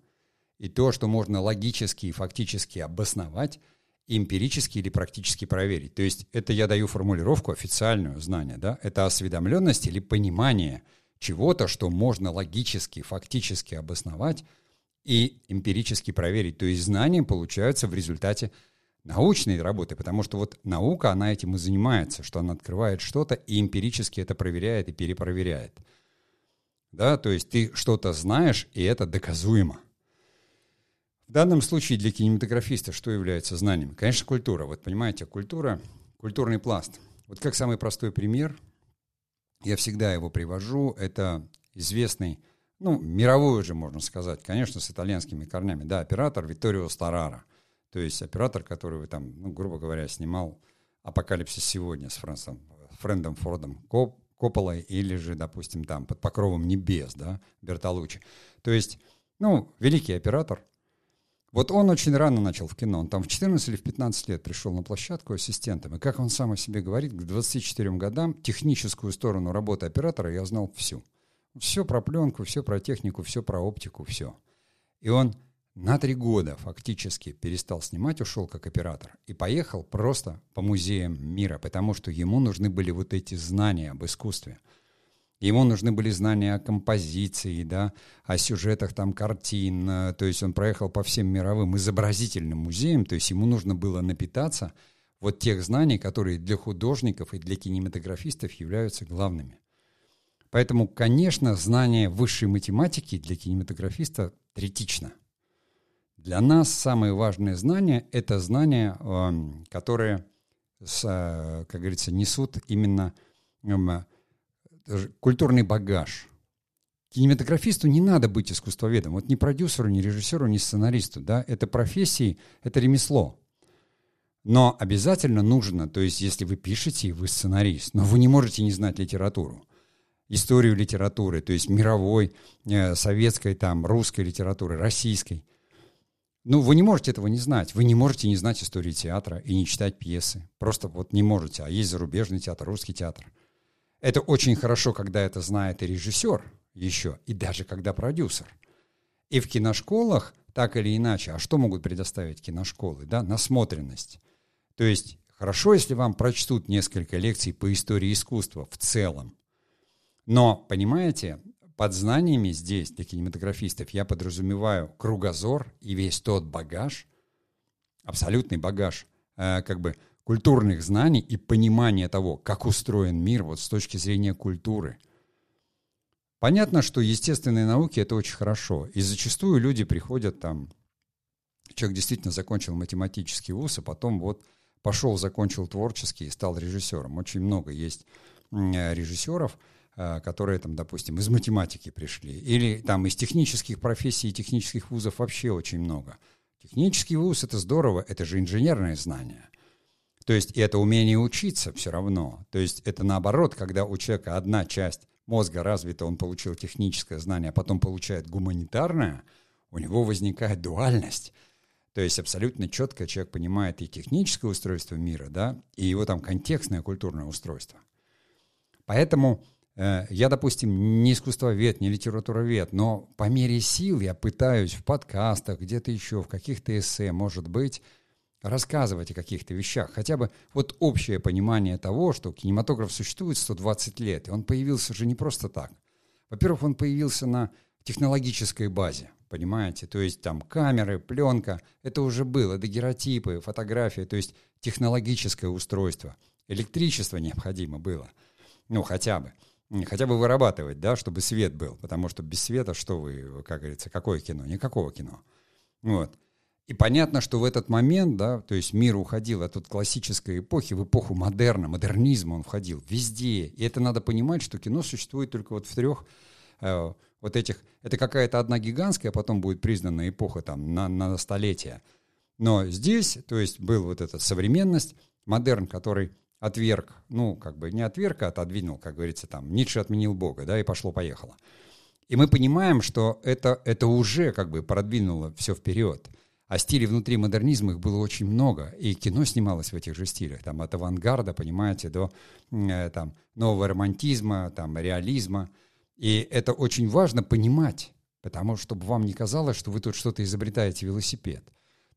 и 0.59 0.69
то, 0.69 0.91
что 0.91 1.07
можно 1.07 1.41
логически 1.41 2.05
и 2.05 2.11
фактически 2.11 2.77
обосновать, 2.79 3.59
эмпирически 4.07 4.77
или 4.77 4.89
практически 4.89 5.45
проверить. 5.45 5.95
То 5.95 6.03
есть 6.03 6.27
это 6.33 6.53
я 6.53 6.67
даю 6.67 6.85
формулировку 6.85 7.51
официальную 7.51 8.19
знание, 8.19 8.57
да? 8.57 8.77
Это 8.83 9.07
осведомленность 9.07 9.87
или 9.87 9.99
понимание 9.99 10.83
чего-то, 11.17 11.67
что 11.67 11.89
можно 11.89 12.31
логически, 12.31 13.01
фактически 13.01 13.73
обосновать, 13.73 14.43
и 15.03 15.41
эмпирически 15.47 16.11
проверить. 16.11 16.57
То 16.57 16.65
есть 16.65 16.83
знания 16.83 17.23
получаются 17.23 17.87
в 17.87 17.93
результате 17.93 18.51
научной 19.03 19.61
работы, 19.61 19.95
потому 19.95 20.23
что 20.23 20.37
вот 20.37 20.59
наука, 20.63 21.11
она 21.11 21.33
этим 21.33 21.55
и 21.55 21.57
занимается, 21.57 22.23
что 22.23 22.39
она 22.39 22.53
открывает 22.53 23.01
что-то 23.01 23.35
и 23.35 23.59
эмпирически 23.59 24.21
это 24.21 24.35
проверяет 24.35 24.89
и 24.89 24.93
перепроверяет. 24.93 25.73
Да, 26.91 27.17
то 27.17 27.29
есть 27.29 27.49
ты 27.49 27.71
что-то 27.73 28.13
знаешь, 28.13 28.67
и 28.73 28.83
это 28.83 29.05
доказуемо. 29.05 29.79
В 31.27 31.31
данном 31.31 31.61
случае 31.61 31.97
для 31.97 32.11
кинематографиста 32.11 32.91
что 32.91 33.09
является 33.09 33.55
знанием? 33.55 33.95
Конечно, 33.95 34.25
культура. 34.25 34.65
Вот 34.65 34.83
понимаете, 34.83 35.25
культура, 35.25 35.79
культурный 36.17 36.59
пласт. 36.59 36.99
Вот 37.27 37.39
как 37.39 37.55
самый 37.55 37.77
простой 37.77 38.11
пример, 38.11 38.59
я 39.63 39.77
всегда 39.77 40.11
его 40.11 40.29
привожу, 40.29 40.93
это 40.99 41.47
известный, 41.73 42.39
ну, 42.81 42.99
мировой 42.99 43.59
уже, 43.59 43.75
можно 43.75 43.99
сказать, 43.99 44.41
конечно, 44.41 44.81
с 44.81 44.89
итальянскими 44.89 45.45
корнями, 45.45 45.83
да, 45.83 45.99
оператор 45.99 46.47
Витторио 46.47 46.89
Старара. 46.89 47.43
То 47.91 47.99
есть 47.99 48.21
оператор, 48.23 48.63
который 48.63 49.07
там, 49.07 49.39
ну, 49.39 49.51
грубо 49.51 49.77
говоря, 49.77 50.07
снимал 50.07 50.59
«Апокалипсис 51.03 51.63
сегодня» 51.63 52.09
с 52.09 52.15
Фрэнсом, 52.15 52.59
Френдом 52.99 53.35
Фордом 53.35 53.75
Коп, 53.87 54.17
Копполой 54.35 54.81
или 54.81 55.15
же, 55.15 55.35
допустим, 55.35 55.83
там 55.83 56.07
«Под 56.07 56.19
покровом 56.19 56.67
небес», 56.67 57.13
да, 57.13 57.39
Бертолуччи. 57.61 58.19
То 58.63 58.71
есть, 58.71 58.97
ну, 59.37 59.71
великий 59.77 60.13
оператор, 60.13 60.63
вот 61.51 61.69
он 61.69 61.91
очень 61.91 62.15
рано 62.15 62.41
начал 62.41 62.65
в 62.65 62.75
кино. 62.75 63.01
Он 63.01 63.07
там 63.07 63.21
в 63.21 63.27
14 63.27 63.67
или 63.69 63.75
в 63.75 63.83
15 63.83 64.29
лет 64.29 64.41
пришел 64.41 64.73
на 64.73 64.81
площадку 64.81 65.33
ассистентом. 65.33 65.95
И 65.95 65.99
как 65.99 66.17
он 66.17 66.29
сам 66.29 66.53
о 66.53 66.57
себе 66.57 66.81
говорит, 66.81 67.13
к 67.13 67.23
24 67.23 67.91
годам 67.91 68.33
техническую 68.33 69.11
сторону 69.11 69.51
работы 69.51 69.85
оператора 69.85 70.33
я 70.33 70.43
знал 70.45 70.71
всю. 70.75 71.03
Все 71.57 71.85
про 71.85 72.01
пленку, 72.01 72.43
все 72.43 72.63
про 72.63 72.79
технику, 72.79 73.23
все 73.23 73.43
про 73.43 73.59
оптику, 73.59 74.03
все. 74.03 74.35
И 74.99 75.09
он 75.09 75.33
на 75.75 75.97
три 75.97 76.15
года 76.15 76.55
фактически 76.57 77.31
перестал 77.31 77.81
снимать, 77.81 78.21
ушел 78.21 78.47
как 78.47 78.67
оператор 78.67 79.17
и 79.25 79.33
поехал 79.33 79.83
просто 79.83 80.41
по 80.53 80.61
музеям 80.61 81.17
мира, 81.21 81.59
потому 81.59 81.93
что 81.93 82.11
ему 82.11 82.39
нужны 82.39 82.69
были 82.69 82.91
вот 82.91 83.13
эти 83.13 83.35
знания 83.35 83.91
об 83.91 84.03
искусстве– 84.05 84.59
Ему 85.41 85.63
нужны 85.63 85.91
были 85.91 86.11
знания 86.11 86.53
о 86.53 86.59
композиции, 86.59 87.63
да, 87.63 87.93
о 88.25 88.37
сюжетах 88.37 88.93
там 88.93 89.11
картин. 89.11 89.89
Э, 89.89 90.13
то 90.13 90.25
есть 90.25 90.43
он 90.43 90.53
проехал 90.53 90.87
по 90.87 91.01
всем 91.01 91.27
мировым 91.27 91.75
изобразительным 91.77 92.59
музеям. 92.59 93.05
То 93.05 93.15
есть 93.15 93.31
ему 93.31 93.47
нужно 93.47 93.73
было 93.73 94.01
напитаться 94.01 94.71
вот 95.19 95.39
тех 95.39 95.63
знаний, 95.63 95.97
которые 95.97 96.37
для 96.37 96.57
художников 96.57 97.33
и 97.33 97.39
для 97.39 97.55
кинематографистов 97.55 98.51
являются 98.53 99.03
главными. 99.03 99.57
Поэтому, 100.51 100.87
конечно, 100.87 101.55
знание 101.55 102.09
высшей 102.09 102.49
математики 102.49 103.17
для 103.17 103.35
кинематографиста 103.37 104.33
третично. 104.53 105.13
Для 106.17 106.41
нас 106.41 106.69
самые 106.69 107.13
важные 107.13 107.55
знания– 107.55 108.05
это 108.11 108.39
знания, 108.39 108.97
эм, 108.99 109.65
которые, 109.69 110.25
э, 110.81 111.65
как 111.67 111.81
говорится, 111.81 112.11
несут 112.13 112.57
именно 112.67 113.13
эм, 113.63 114.05
культурный 115.21 115.63
багаж. 115.63 116.27
Кинематографисту 117.09 117.87
не 117.87 118.01
надо 118.01 118.27
быть 118.27 118.51
искусствоведом. 118.51 119.13
Вот 119.13 119.29
ни 119.29 119.35
продюсеру, 119.35 119.89
ни 119.89 120.01
режиссеру, 120.01 120.47
ни 120.47 120.57
сценаристу. 120.57 121.21
Да? 121.21 121.43
Это 121.47 121.65
профессии, 121.65 122.37
это 122.61 122.79
ремесло. 122.81 123.39
Но 124.43 124.75
обязательно 124.79 125.43
нужно, 125.43 125.87
то 125.87 126.01
есть 126.01 126.19
если 126.19 126.45
вы 126.45 126.55
пишете, 126.55 127.13
вы 127.13 127.27
сценарист, 127.27 127.93
но 127.93 128.03
вы 128.03 128.19
не 128.19 128.27
можете 128.27 128.63
не 128.63 128.71
знать 128.71 128.97
литературу. 128.99 129.65
Историю 130.33 130.75
литературы, 130.75 131.41
то 131.41 131.53
есть 131.53 131.69
мировой, 131.69 132.33
э, 132.65 132.95
советской, 132.95 133.53
там, 133.53 133.85
русской 133.85 134.21
литературы, 134.21 134.77
российской. 134.77 135.43
Ну, 136.43 136.61
вы 136.61 136.75
не 136.75 136.83
можете 136.83 137.11
этого 137.11 137.27
не 137.27 137.37
знать. 137.37 137.75
Вы 137.75 137.83
не 137.83 137.95
можете 137.95 138.27
не 138.27 138.35
знать 138.35 138.63
истории 138.63 138.91
театра 138.91 139.37
и 139.39 139.53
не 139.53 139.65
читать 139.65 139.99
пьесы. 139.99 140.49
Просто 140.57 140.87
вот 140.87 141.13
не 141.13 141.21
можете. 141.21 141.63
А 141.63 141.69
есть 141.69 141.91
зарубежный 141.91 142.39
театр, 142.39 142.67
русский 142.67 142.93
театр– 142.93 143.25
это 144.01 144.19
очень 144.19 144.55
хорошо, 144.55 144.93
когда 144.93 145.21
это 145.21 145.41
знает 145.41 145.83
и 145.83 145.87
режиссер 145.87 146.43
еще, 146.73 147.19
и 147.27 147.33
даже 147.33 147.63
когда 147.63 147.93
продюсер. 147.93 148.47
И 149.29 149.39
в 149.39 149.47
киношколах, 149.47 150.33
так 150.53 150.75
или 150.75 150.97
иначе, 150.97 151.31
а 151.31 151.39
что 151.39 151.57
могут 151.59 151.83
предоставить 151.83 152.41
киношколы? 152.41 153.05
Да, 153.05 153.21
насмотренность. 153.21 154.19
То 154.75 154.83
есть 154.83 155.19
хорошо, 155.35 155.75
если 155.75 155.93
вам 155.93 156.15
прочтут 156.15 156.67
несколько 156.67 157.17
лекций 157.17 157.53
по 157.53 157.71
истории 157.71 158.11
искусства 158.11 158.67
в 158.69 158.77
целом. 158.77 159.37
Но, 160.31 160.55
понимаете, 160.55 161.41
под 161.75 161.91
знаниями 161.91 162.53
здесь, 162.53 162.89
для 162.91 163.03
кинематографистов, 163.03 163.89
я 163.89 164.05
подразумеваю 164.05 164.87
кругозор 164.97 165.69
и 165.81 165.93
весь 165.93 166.21
тот 166.21 166.45
багаж, 166.45 167.05
абсолютный 168.05 168.57
багаж, 168.57 169.07
э, 169.35 169.61
как 169.61 169.81
бы 169.81 169.97
культурных 170.23 170.83
знаний 170.83 171.19
и 171.19 171.35
понимания 171.35 172.07
того, 172.07 172.37
как 172.37 172.65
устроен 172.65 173.17
мир 173.17 173.43
вот 173.43 173.59
с 173.59 173.67
точки 173.67 173.97
зрения 173.97 174.33
культуры. 174.33 174.99
Понятно, 176.39 176.81
что 176.81 177.01
естественные 177.01 177.65
науки 177.65 177.99
это 177.99 178.15
очень 178.15 178.37
хорошо. 178.37 178.87
И 178.93 179.01
зачастую 179.01 179.59
люди 179.59 179.83
приходят 179.83 180.39
там, 180.39 180.69
человек 181.73 181.97
действительно 181.97 182.31
закончил 182.31 182.73
математический 182.73 183.53
вуз, 183.53 183.79
а 183.79 183.81
потом 183.81 184.21
вот 184.21 184.45
пошел, 184.81 185.17
закончил 185.17 185.67
творческий 185.67 186.27
и 186.27 186.29
стал 186.29 186.57
режиссером. 186.57 187.17
Очень 187.17 187.41
много 187.41 187.71
есть 187.71 188.05
режиссеров, 188.49 189.57
э, 189.57 189.80
которые 190.23 190.59
там, 190.59 190.75
допустим, 190.75 191.17
из 191.17 191.29
математики 191.29 191.89
пришли, 191.91 192.37
или 192.37 192.81
там 192.81 193.05
из 193.05 193.15
технических 193.15 193.79
профессий 193.79 194.29
и 194.29 194.33
технических 194.33 194.91
вузов 194.91 195.19
вообще 195.19 195.51
очень 195.51 195.79
много. 195.79 196.17
Технический 196.61 197.15
вуз— 197.15 197.43
это 197.45 197.57
здорово, 197.57 198.05
это 198.07 198.25
же 198.25 198.39
инженерное 198.39 198.95
знание. 198.95 199.49
То 200.25 200.33
есть 200.33 200.51
это 200.51 200.77
умение 200.77 201.17
учиться 201.17 201.73
все 201.73 201.89
равно. 201.91 202.45
То 202.51 202.59
есть 202.59 202.81
это 202.85 203.03
наоборот, 203.03 203.55
когда 203.55 203.85
у 203.85 203.97
человека 203.97 204.37
одна 204.37 204.65
часть 204.65 205.07
мозга 205.25 205.63
развита, 205.63 206.05
он 206.05 206.17
получил 206.17 206.55
техническое 206.55 207.19
знание, 207.19 207.49
а 207.49 207.53
потом 207.53 207.79
получает 207.79 208.29
гуманитарное, 208.29 209.23
у 209.71 209.79
него 209.79 210.03
возникает 210.03 210.61
дуальность. 210.61 211.33
То 211.93 212.01
есть 212.01 212.19
абсолютно 212.19 212.69
четко 212.69 213.07
человек 213.07 213.31
понимает 213.31 213.81
и 213.81 213.87
техническое 213.87 214.47
устройство 214.47 214.95
мира, 214.95 215.27
да, 215.29 215.61
и 215.75 215.85
его 215.85 216.05
там 216.05 216.21
контекстное 216.21 216.81
культурное 216.81 217.25
устройство. 217.25 217.79
Поэтому 218.85 219.41
э, 219.41 219.60
я, 219.75 220.29
допустим, 220.29 221.03
не 221.03 221.13
искусствовед, 221.13 221.81
не 221.81 221.89
литературовед, 221.89 222.73
но 222.73 223.09
по 223.17 223.29
мере 223.29 223.59
сил 223.61 223.99
я 224.01 224.13
пытаюсь 224.13 224.73
в 224.73 224.83
подкастах, 224.83 225.59
где-то 225.59 225.91
еще, 225.91 226.21
в 226.21 226.27
каких-то 226.27 226.77
эссе, 226.77 227.11
может 227.11 227.47
быть, 227.47 227.81
рассказывать 228.41 229.11
о 229.11 229.13
каких-то 229.13 229.53
вещах. 229.53 229.91
Хотя 229.93 230.17
бы 230.17 230.31
вот 230.53 230.75
общее 230.79 231.19
понимание 231.19 231.77
того, 231.77 232.11
что 232.11 232.31
кинематограф 232.33 232.91
существует 232.91 233.37
120 233.37 233.99
лет, 233.99 234.27
и 234.27 234.31
он 234.31 234.43
появился 234.43 234.93
же 234.93 235.05
не 235.05 235.15
просто 235.15 235.47
так. 235.47 235.71
Во-первых, 236.29 236.63
он 236.63 236.75
появился 236.75 237.25
на 237.27 237.51
технологической 237.83 238.67
базе, 238.67 239.11
понимаете? 239.29 239.87
То 239.87 239.99
есть 239.99 240.21
там 240.21 240.41
камеры, 240.41 240.99
пленка, 240.99 241.61
это 241.83 242.01
уже 242.01 242.25
было, 242.25 242.57
дагеротипы, 242.57 243.41
фотографии, 243.41 244.01
то 244.01 244.15
есть 244.15 244.33
технологическое 244.59 245.49
устройство. 245.49 246.15
Электричество 246.47 247.17
необходимо 247.17 247.79
было, 247.79 248.09
ну 248.67 248.83
хотя 248.83 249.19
бы. 249.19 249.33
Хотя 249.85 250.05
бы 250.05 250.19
вырабатывать, 250.19 250.79
да, 250.81 250.95
чтобы 250.95 251.21
свет 251.21 251.53
был, 251.53 251.75
потому 251.75 252.09
что 252.09 252.23
без 252.23 252.41
света 252.41 252.73
что 252.73 252.99
вы, 252.99 253.41
как 253.43 253.61
говорится, 253.61 253.89
какое 253.89 254.19
кино? 254.19 254.45
Никакого 254.45 254.91
кино. 254.91 255.21
Вот. 255.81 256.17
И 256.67 256.73
понятно, 256.73 257.21
что 257.21 257.39
в 257.39 257.43
этот 257.43 257.69
момент, 257.69 258.17
да, 258.17 258.41
то 258.41 258.53
есть 258.53 258.73
мир 258.73 258.95
уходил 258.95 259.43
от 259.43 259.55
классической 259.67 260.39
эпохи 260.39 260.73
в 260.73 260.83
эпоху 260.83 261.13
модерна, 261.13 261.67
модернизма 261.67 262.35
он 262.35 262.43
входил 262.43 262.83
везде. 262.89 263.45
И 263.47 263.63
это 263.63 263.79
надо 263.79 264.01
понимать, 264.01 264.41
что 264.41 264.57
кино 264.57 264.81
существует 264.81 265.31
только 265.31 265.53
вот 265.53 265.65
в 265.65 265.75
трех 265.75 266.05
э, 266.59 266.93
вот 267.21 267.35
этих... 267.35 267.63
Это 267.81 267.97
какая-то 267.97 268.39
одна 268.39 268.59
гигантская, 268.59 269.11
а 269.11 269.13
потом 269.13 269.41
будет 269.41 269.61
признана 269.61 270.07
эпоха 270.07 270.41
там 270.41 270.73
на, 270.73 270.87
на 270.87 271.17
столетия. 271.17 271.81
Но 272.37 272.65
здесь, 272.67 273.17
то 273.27 273.39
есть 273.39 273.59
был 273.59 273.83
вот 273.83 274.01
эта 274.01 274.19
современность, 274.19 274.95
модерн, 275.25 275.67
который 275.67 276.11
отверг, 276.41 276.91
ну, 277.07 277.35
как 277.35 277.57
бы 277.57 277.71
не 277.71 277.83
отверг, 277.83 278.23
а 278.23 278.27
отодвинул, 278.27 278.77
как 278.77 278.95
говорится, 278.95 279.27
там, 279.27 279.53
Ницше 279.53 279.79
отменил 279.79 280.13
Бога, 280.13 280.43
да, 280.43 280.59
и 280.59 280.63
пошло-поехало. 280.63 281.37
И 282.09 282.15
мы 282.17 282.27
понимаем, 282.27 282.81
что 282.81 283.21
это, 283.23 283.61
это 283.63 283.87
уже 283.87 284.33
как 284.33 284.49
бы 284.49 284.63
продвинуло 284.63 285.33
все 285.37 285.53
вперед. 285.53 286.09
А 286.47 286.57
стилей 286.57 286.87
внутри 286.87 287.15
модернизма 287.15 287.73
их 287.73 287.79
было 287.79 287.97
очень 287.97 288.25
много, 288.25 288.75
и 288.79 288.93
кино 288.95 289.23
снималось 289.23 289.71
в 289.71 289.75
этих 289.75 289.95
же 289.95 290.05
стилях, 290.05 290.43
там 290.43 290.61
от 290.61 290.73
авангарда, 290.73 291.33
понимаете, 291.33 291.89
до 291.89 292.11
э, 292.51 292.89
там, 292.89 293.15
нового 293.35 293.67
романтизма, 293.67 294.51
там, 294.53 294.77
реализма. 294.77 295.49
И 295.95 296.27
это 296.31 296.53
очень 296.53 296.89
важно 296.89 297.21
понимать, 297.21 297.93
потому 298.21 298.57
что 298.57 298.63
чтобы 298.63 298.87
вам 298.87 299.03
не 299.05 299.13
казалось, 299.13 299.55
что 299.55 299.71
вы 299.71 299.79
тут 299.79 299.95
что-то 299.95 300.23
изобретаете 300.23 300.87
велосипед. 300.87 301.47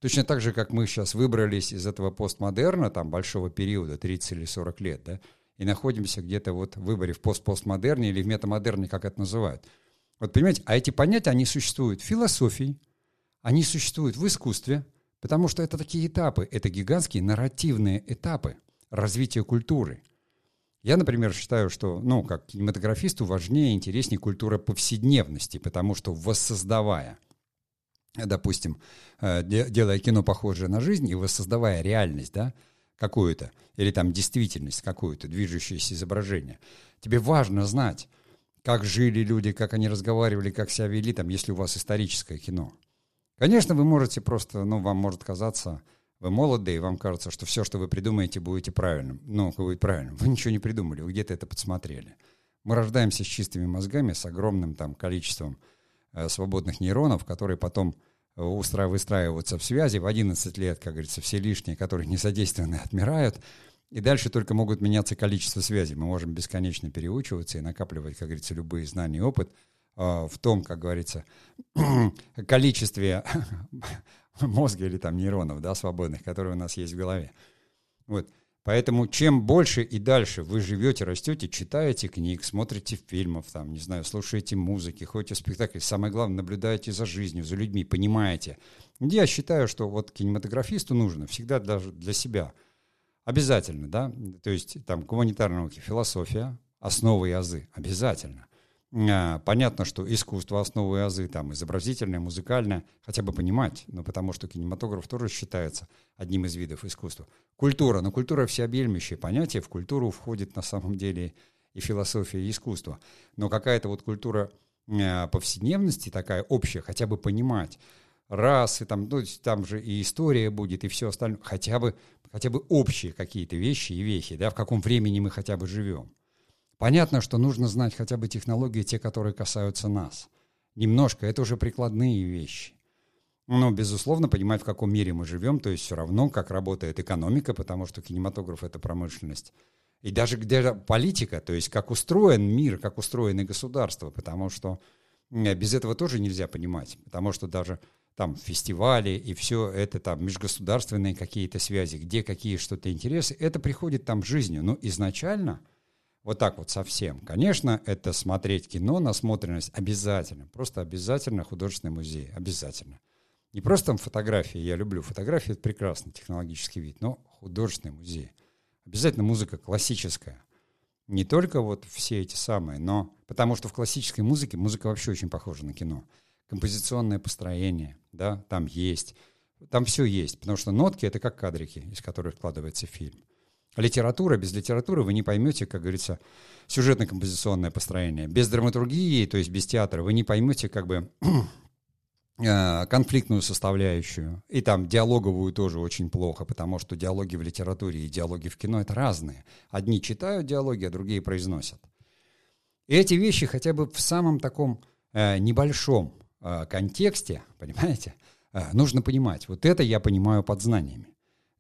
Точно 0.01 0.25
так 0.25 0.41
же, 0.41 0.53
как 0.53 0.71
мы 0.71 0.87
сейчас 0.87 1.15
выбрались 1.15 1.73
из 1.73 1.87
этого 1.87 2.11
постмодерна, 2.11 2.91
там, 2.91 3.11
большого 3.11 3.51
периода, 3.51 3.97
30 3.97 4.33
или 4.33 4.45
40 4.45 4.81
лет, 4.81 5.03
да, 5.05 5.21
и 5.57 5.65
находимся 5.65 6.21
где-то 6.21 6.53
вот 6.53 6.77
в 6.77 6.83
выборе 6.83 7.13
в 7.13 7.21
пост-постмодерне 7.21 8.11
или 8.11 8.23
в 8.23 8.27
метамодерне, 8.27 8.89
как 8.89 9.05
это 9.05 9.21
называют. 9.21 9.65
Вот 10.21 10.33
понимаете, 10.33 10.63
а 10.67 10.77
эти 10.77 10.91
понятия, 10.91 11.31
они 11.31 11.45
существуют 11.45 12.01
в 12.01 12.05
философии, 12.05 12.79
они 13.43 13.63
существуют 13.63 14.17
в 14.17 14.27
искусстве, 14.27 14.85
потому 15.21 15.49
что 15.49 15.63
это 15.63 15.79
такие 15.79 16.07
этапы, 16.07 16.49
это 16.51 16.69
гигантские 16.69 17.23
нарративные 17.23 18.03
этапы 18.07 18.57
развития 18.91 19.45
культуры. 19.45 20.03
Я, 20.83 20.97
например, 20.99 21.33
считаю, 21.33 21.71
что, 21.71 22.01
ну, 22.01 22.23
как 22.23 22.47
кинематографисту 22.47 23.25
важнее 23.25 23.73
и 23.73 23.75
интереснее 23.75 24.19
культура 24.19 24.59
повседневности, 24.59 25.59
потому 25.59 25.95
что 25.95 26.13
воссоздавая 26.13 27.19
допустим, 28.15 28.79
э, 29.21 29.43
делая 29.43 29.99
кино 29.99 30.23
похожее 30.23 30.69
на 30.69 30.81
жизнь 30.81 31.09
и 31.09 31.15
воссоздавая 31.15 31.83
реальность, 31.83 32.33
да, 32.33 32.55
какую-то, 32.97 33.51
или 33.77 33.91
там 33.91 34.13
действительность 34.13 34.83
какую-то, 34.83 35.29
движущееся 35.29 35.95
изображение, 35.95 36.59
тебе 37.01 37.19
важно 37.19 37.67
знать, 37.67 38.09
как 38.63 38.85
жили 38.85 39.21
люди, 39.21 39.53
как 39.53 39.75
они 39.75 39.89
разговаривали, 39.89 40.51
как 40.51 40.71
себя 40.71 40.87
вели, 40.87 41.13
там, 41.13 41.29
если 41.29 41.53
у 41.53 41.57
вас 41.57 41.77
историческое 41.77 42.39
кино. 42.39 42.73
Конечно, 43.39 43.75
вы 43.75 43.85
можете 43.85 44.21
просто, 44.21 44.65
ну, 44.65 44.81
вам 44.81 44.97
может 44.97 45.25
казаться, 45.25 45.83
вы 46.21 46.31
молоды, 46.31 46.77
и 46.77 46.79
вам 46.79 46.97
кажется, 46.97 47.31
что 47.31 47.45
все, 47.45 47.65
что 47.65 47.79
вы 47.79 47.89
придумаете, 47.89 48.41
будете 48.41 48.73
правильным. 48.73 49.21
Ну, 49.27 49.53
будет 49.57 49.81
правильным. 49.81 50.17
Вы 50.21 50.29
ничего 50.29 50.53
не 50.53 50.59
придумали, 50.59 51.03
вы 51.03 51.13
где-то 51.13 51.35
это 51.35 51.47
подсмотрели. 51.47 52.17
Мы 52.63 52.77
рождаемся 52.77 53.25
с 53.25 53.27
чистыми 53.27 53.67
мозгами, 53.67 54.15
с 54.15 54.25
огромным 54.25 54.75
там 54.75 54.95
количеством 54.95 55.59
свободных 56.29 56.81
нейронов, 56.81 57.25
которые 57.25 57.57
потом 57.57 57.95
э, 58.37 58.43
выстраиваются 58.43 59.59
в 59.59 59.65
связи. 59.65 59.99
В 59.99 60.07
11 60.07 60.59
лет, 60.59 60.79
как 60.79 60.95
говорится, 60.95 61.21
все 61.21 61.39
лишние, 61.39 61.77
которые 61.77 62.07
несодействованные, 62.07 62.81
отмирают. 62.81 63.41
И 63.91 64.01
дальше 64.01 64.31
только 64.31 64.55
могут 64.55 64.81
меняться 64.81 65.15
количество 65.17 65.61
связей. 65.61 65.95
Мы 65.95 66.07
можем 66.07 66.35
бесконечно 66.35 66.91
переучиваться 66.91 67.59
и 67.59 67.61
накапливать, 67.61 68.17
как 68.17 68.29
говорится, 68.29 68.55
любые 68.55 68.87
знания 68.87 69.19
и 69.19 69.23
опыт 69.23 69.51
э, 69.97 70.01
в 70.01 70.39
том, 70.41 70.63
как 70.63 70.79
говорится, 70.79 71.25
количестве 72.49 73.25
мозга 74.41 74.87
или 74.87 74.99
там 74.99 75.17
нейронов, 75.17 75.61
да, 75.61 75.75
свободных, 75.75 76.23
которые 76.23 76.55
у 76.55 76.59
нас 76.59 76.77
есть 76.77 76.93
в 76.93 76.97
голове. 76.97 77.33
Вот. 78.07 78.29
Поэтому 78.65 79.07
чем 79.07 79.43
больше 79.43 79.83
и 79.83 79.99
дальше 79.99 80.43
вы 80.43 80.61
живете, 80.61 81.05
растете, 81.05 81.49
читаете 81.49 82.09
книг, 82.09 82.43
смотрите 82.43 82.97
фильмов, 82.97 83.45
там, 83.53 83.71
не 83.71 83.79
знаю, 83.79 84.05
слушаете 84.05 84.57
музыки, 84.57 85.05
ходите 85.05 85.35
в 85.35 85.39
спектакли, 85.39 85.81
самое 85.81 86.11
главное, 86.11 86.39
наблюдаете 86.39 86.91
за 86.91 87.05
жизнью, 87.05 87.45
за 87.45 87.57
людьми, 87.57 87.85
понимаете. 87.85 88.57
Я 89.01 89.27
считаю, 89.27 89.69
что 89.69 89.87
вот 89.91 90.13
кинематографисту 90.13 90.95
нужно 90.95 91.27
всегда 91.27 91.61
даже 91.61 91.93
для 91.93 92.15
себя 92.15 92.55
обязательно, 93.27 93.87
да, 93.87 94.11
то 94.43 94.49
есть 94.49 94.79
там 94.87 95.03
гуманитарные 95.03 95.61
науки, 95.61 95.81
философия, 95.81 96.59
основы 96.81 97.29
и 97.29 97.33
азы, 97.33 97.69
обязательно. 97.73 98.47
А, 98.97 99.41
понятно, 99.41 99.85
что 99.85 100.11
искусство, 100.13 100.61
основы 100.61 101.03
азы, 101.03 101.27
там, 101.27 101.53
изобразительное, 101.53 102.21
музыкальное, 102.21 102.85
хотя 103.03 103.23
бы 103.23 103.33
понимать, 103.33 103.85
но 103.89 104.05
потому 104.05 104.33
что 104.33 104.47
кинематограф 104.47 105.09
тоже 105.09 105.29
считается 105.29 105.89
одним 106.17 106.45
из 106.45 106.55
видов 106.55 106.85
искусства. 106.85 107.27
Культура, 107.57 108.03
но 108.03 108.13
культура 108.13 108.47
всеобъемлющее 108.47 109.19
понятие, 109.19 109.63
в 109.63 109.69
культуру 109.69 110.11
входит 110.11 110.55
на 110.55 110.63
самом 110.63 110.95
деле 110.95 111.35
и 111.73 111.81
философия, 111.81 112.41
и 112.41 112.51
искусство. 112.51 113.01
Но 113.37 113.49
какая-то 113.49 113.89
вот 113.89 114.03
культура 114.03 114.53
а, 114.89 115.27
повседневности 115.27 116.11
такая 116.11 116.45
общая, 116.45 116.81
хотя 116.81 117.09
бы 117.09 117.17
понимать, 117.17 117.81
расы, 118.29 118.87
там, 118.87 119.09
ну, 119.09 119.23
там 119.43 119.67
же 119.67 119.83
и 119.83 120.03
история 120.03 120.51
будет, 120.51 120.85
и 120.85 120.89
все 120.89 121.09
остальное, 121.09 121.41
хотя 121.43 121.81
бы, 121.81 121.97
хотя 122.31 122.49
бы 122.49 122.65
общие 122.69 123.13
какие-то 123.13 123.57
вещи 123.57 123.93
и 123.93 124.03
вехи, 124.03 124.37
да, 124.37 124.51
в 124.51 124.55
каком 124.55 124.81
времени 124.81 125.19
мы 125.19 125.31
хотя 125.31 125.57
бы 125.57 125.67
живем. 125.67 126.13
Понятно, 126.79 127.21
что 127.21 127.39
нужно 127.39 127.69
знать 127.69 127.95
хотя 127.95 128.17
бы 128.17 128.29
технологии, 128.29 128.83
те, 128.83 128.99
которые 128.99 129.33
касаются 129.33 129.89
нас. 129.89 130.29
Немножко, 130.75 131.27
это 131.27 131.43
уже 131.43 131.57
прикладные 131.57 132.25
вещи. 132.25 132.75
Но, 133.47 133.71
безусловно, 133.71 134.29
понимать, 134.29 134.63
в 134.63 134.65
каком 134.65 134.93
мире 134.93 135.13
мы 135.13 135.25
живем, 135.25 135.61
то 135.61 135.71
есть 135.71 135.85
все 135.85 135.95
равно, 135.95 136.31
как 136.31 136.51
работает 136.51 136.99
экономика, 136.99 137.55
потому 137.55 137.87
что 137.87 138.03
кинематограф— 138.03 138.65
это 138.65 138.79
промышленность. 138.79 139.53
И 140.03 140.11
даже 140.11 140.37
где 140.37 140.75
политика, 140.75 141.41
то 141.41 141.53
есть 141.53 141.69
как 141.69 141.91
устроен 141.91 142.43
мир, 142.43 142.79
как 142.79 142.99
устроены 142.99 143.45
государства, 143.45 144.11
потому 144.11 144.51
что 144.51 144.81
без 145.31 145.75
этого 145.75 145.95
тоже 145.95 146.19
нельзя 146.21 146.49
понимать, 146.49 146.99
потому 147.05 147.33
что 147.33 147.47
даже 147.47 147.79
там 148.17 148.37
фестивали 148.37 149.11
и 149.11 149.35
все 149.35 149.69
это 149.69 149.99
там 150.01 150.25
межгосударственные 150.25 151.15
какие-то 151.15 151.59
связи, 151.59 151.97
где 151.97 152.23
какие 152.23 152.57
что-то 152.57 152.91
интересы, 152.93 153.37
это 153.39 153.61
приходит 153.61 154.05
там 154.05 154.23
жизнью. 154.23 154.63
Но 154.65 154.79
изначально— 154.83 155.61
вот 156.25 156.39
так 156.39 156.57
вот 156.59 156.71
совсем. 156.71 157.21
Конечно, 157.21 157.83
это 157.85 158.13
смотреть 158.15 158.69
кино, 158.69 158.99
насмотренность 158.99 159.71
обязательно. 159.75 160.49
Просто 160.49 160.81
обязательно 160.81 161.45
художественный 161.45 161.93
музей. 161.93 162.31
Обязательно. 162.35 162.99
Не 163.53 163.61
просто 163.61 163.89
там 163.89 163.99
фотографии. 163.99 164.59
Я 164.59 164.77
люблю 164.77 165.03
фотографии. 165.03 165.53
Это 165.53 165.61
прекрасный 165.61 166.13
технологический 166.13 166.81
вид. 166.81 167.01
Но 167.03 167.23
художественный 167.27 167.93
музей. 167.93 168.33
Обязательно 168.87 169.23
музыка 169.23 169.59
классическая. 169.59 170.43
Не 171.07 171.25
только 171.25 171.61
вот 171.61 171.85
все 171.85 172.23
эти 172.23 172.35
самые, 172.35 172.79
но 172.79 173.15
потому 173.27 173.55
что 173.55 173.69
в 173.69 173.75
классической 173.75 174.23
музыке 174.23 174.57
музыка 174.57 174.87
вообще 174.87 175.11
очень 175.11 175.29
похожа 175.29 175.67
на 175.67 175.75
кино. 175.75 176.05
Композиционное 176.49 177.19
построение, 177.19 177.99
да, 178.13 178.43
там 178.49 178.65
есть. 178.65 179.15
Там 179.71 179.85
все 179.85 180.05
есть, 180.05 180.41
потому 180.41 180.57
что 180.57 180.73
нотки— 180.73 181.05
это 181.07 181.19
как 181.19 181.37
кадрики, 181.37 181.81
из 181.93 182.01
которых 182.01 182.35
складывается 182.37 182.87
фильм. 182.87 183.23
Литература, 183.77 184.37
без 184.37 184.53
литературы 184.53 185.03
вы 185.03 185.13
не 185.13 185.23
поймете, 185.23 185.67
как 185.67 185.83
говорится, 185.83 186.19
сюжетно-композиционное 186.69 187.71
построение. 187.71 188.29
Без 188.29 188.49
драматургии, 188.49 189.27
то 189.27 189.37
есть 189.37 189.51
без 189.51 189.67
театра, 189.67 190.03
вы 190.03 190.13
не 190.13 190.25
поймете 190.25 190.69
как 190.69 190.87
бы 190.87 191.11
э, 192.39 192.87
конфликтную 192.87 193.43
составляющую. 193.43 194.43
И 194.49 194.61
там 194.61 194.87
диалоговую 194.89 195.53
тоже 195.53 195.81
очень 195.81 196.09
плохо, 196.09 196.45
потому 196.45 196.79
что 196.79 196.97
диалоги 196.97 197.37
в 197.37 197.43
литературе 197.43 198.05
и 198.05 198.09
диалоги 198.09 198.49
в 198.49 198.57
кино— 198.57 198.81
это 198.83 198.95
разные. 198.95 199.45
Одни 199.71 200.01
читают 200.01 200.47
диалоги, 200.47 200.85
а 200.85 200.91
другие 200.91 201.21
произносят. 201.21 201.81
И 202.87 202.95
эти 202.95 203.15
вещи 203.15 203.47
хотя 203.47 203.73
бы 203.73 203.87
в 203.87 204.01
самом 204.01 204.41
таком 204.41 204.81
э, 205.13 205.39
небольшом 205.39 206.15
э, 206.41 206.67
контексте, 206.67 207.43
понимаете, 207.59 208.15
э, 208.53 208.73
нужно 208.73 209.03
понимать. 209.03 209.49
Вот 209.49 209.65
это 209.67 209.83
я 209.83 210.01
понимаю 210.01 210.43
под 210.43 210.63
знаниями 210.63 211.09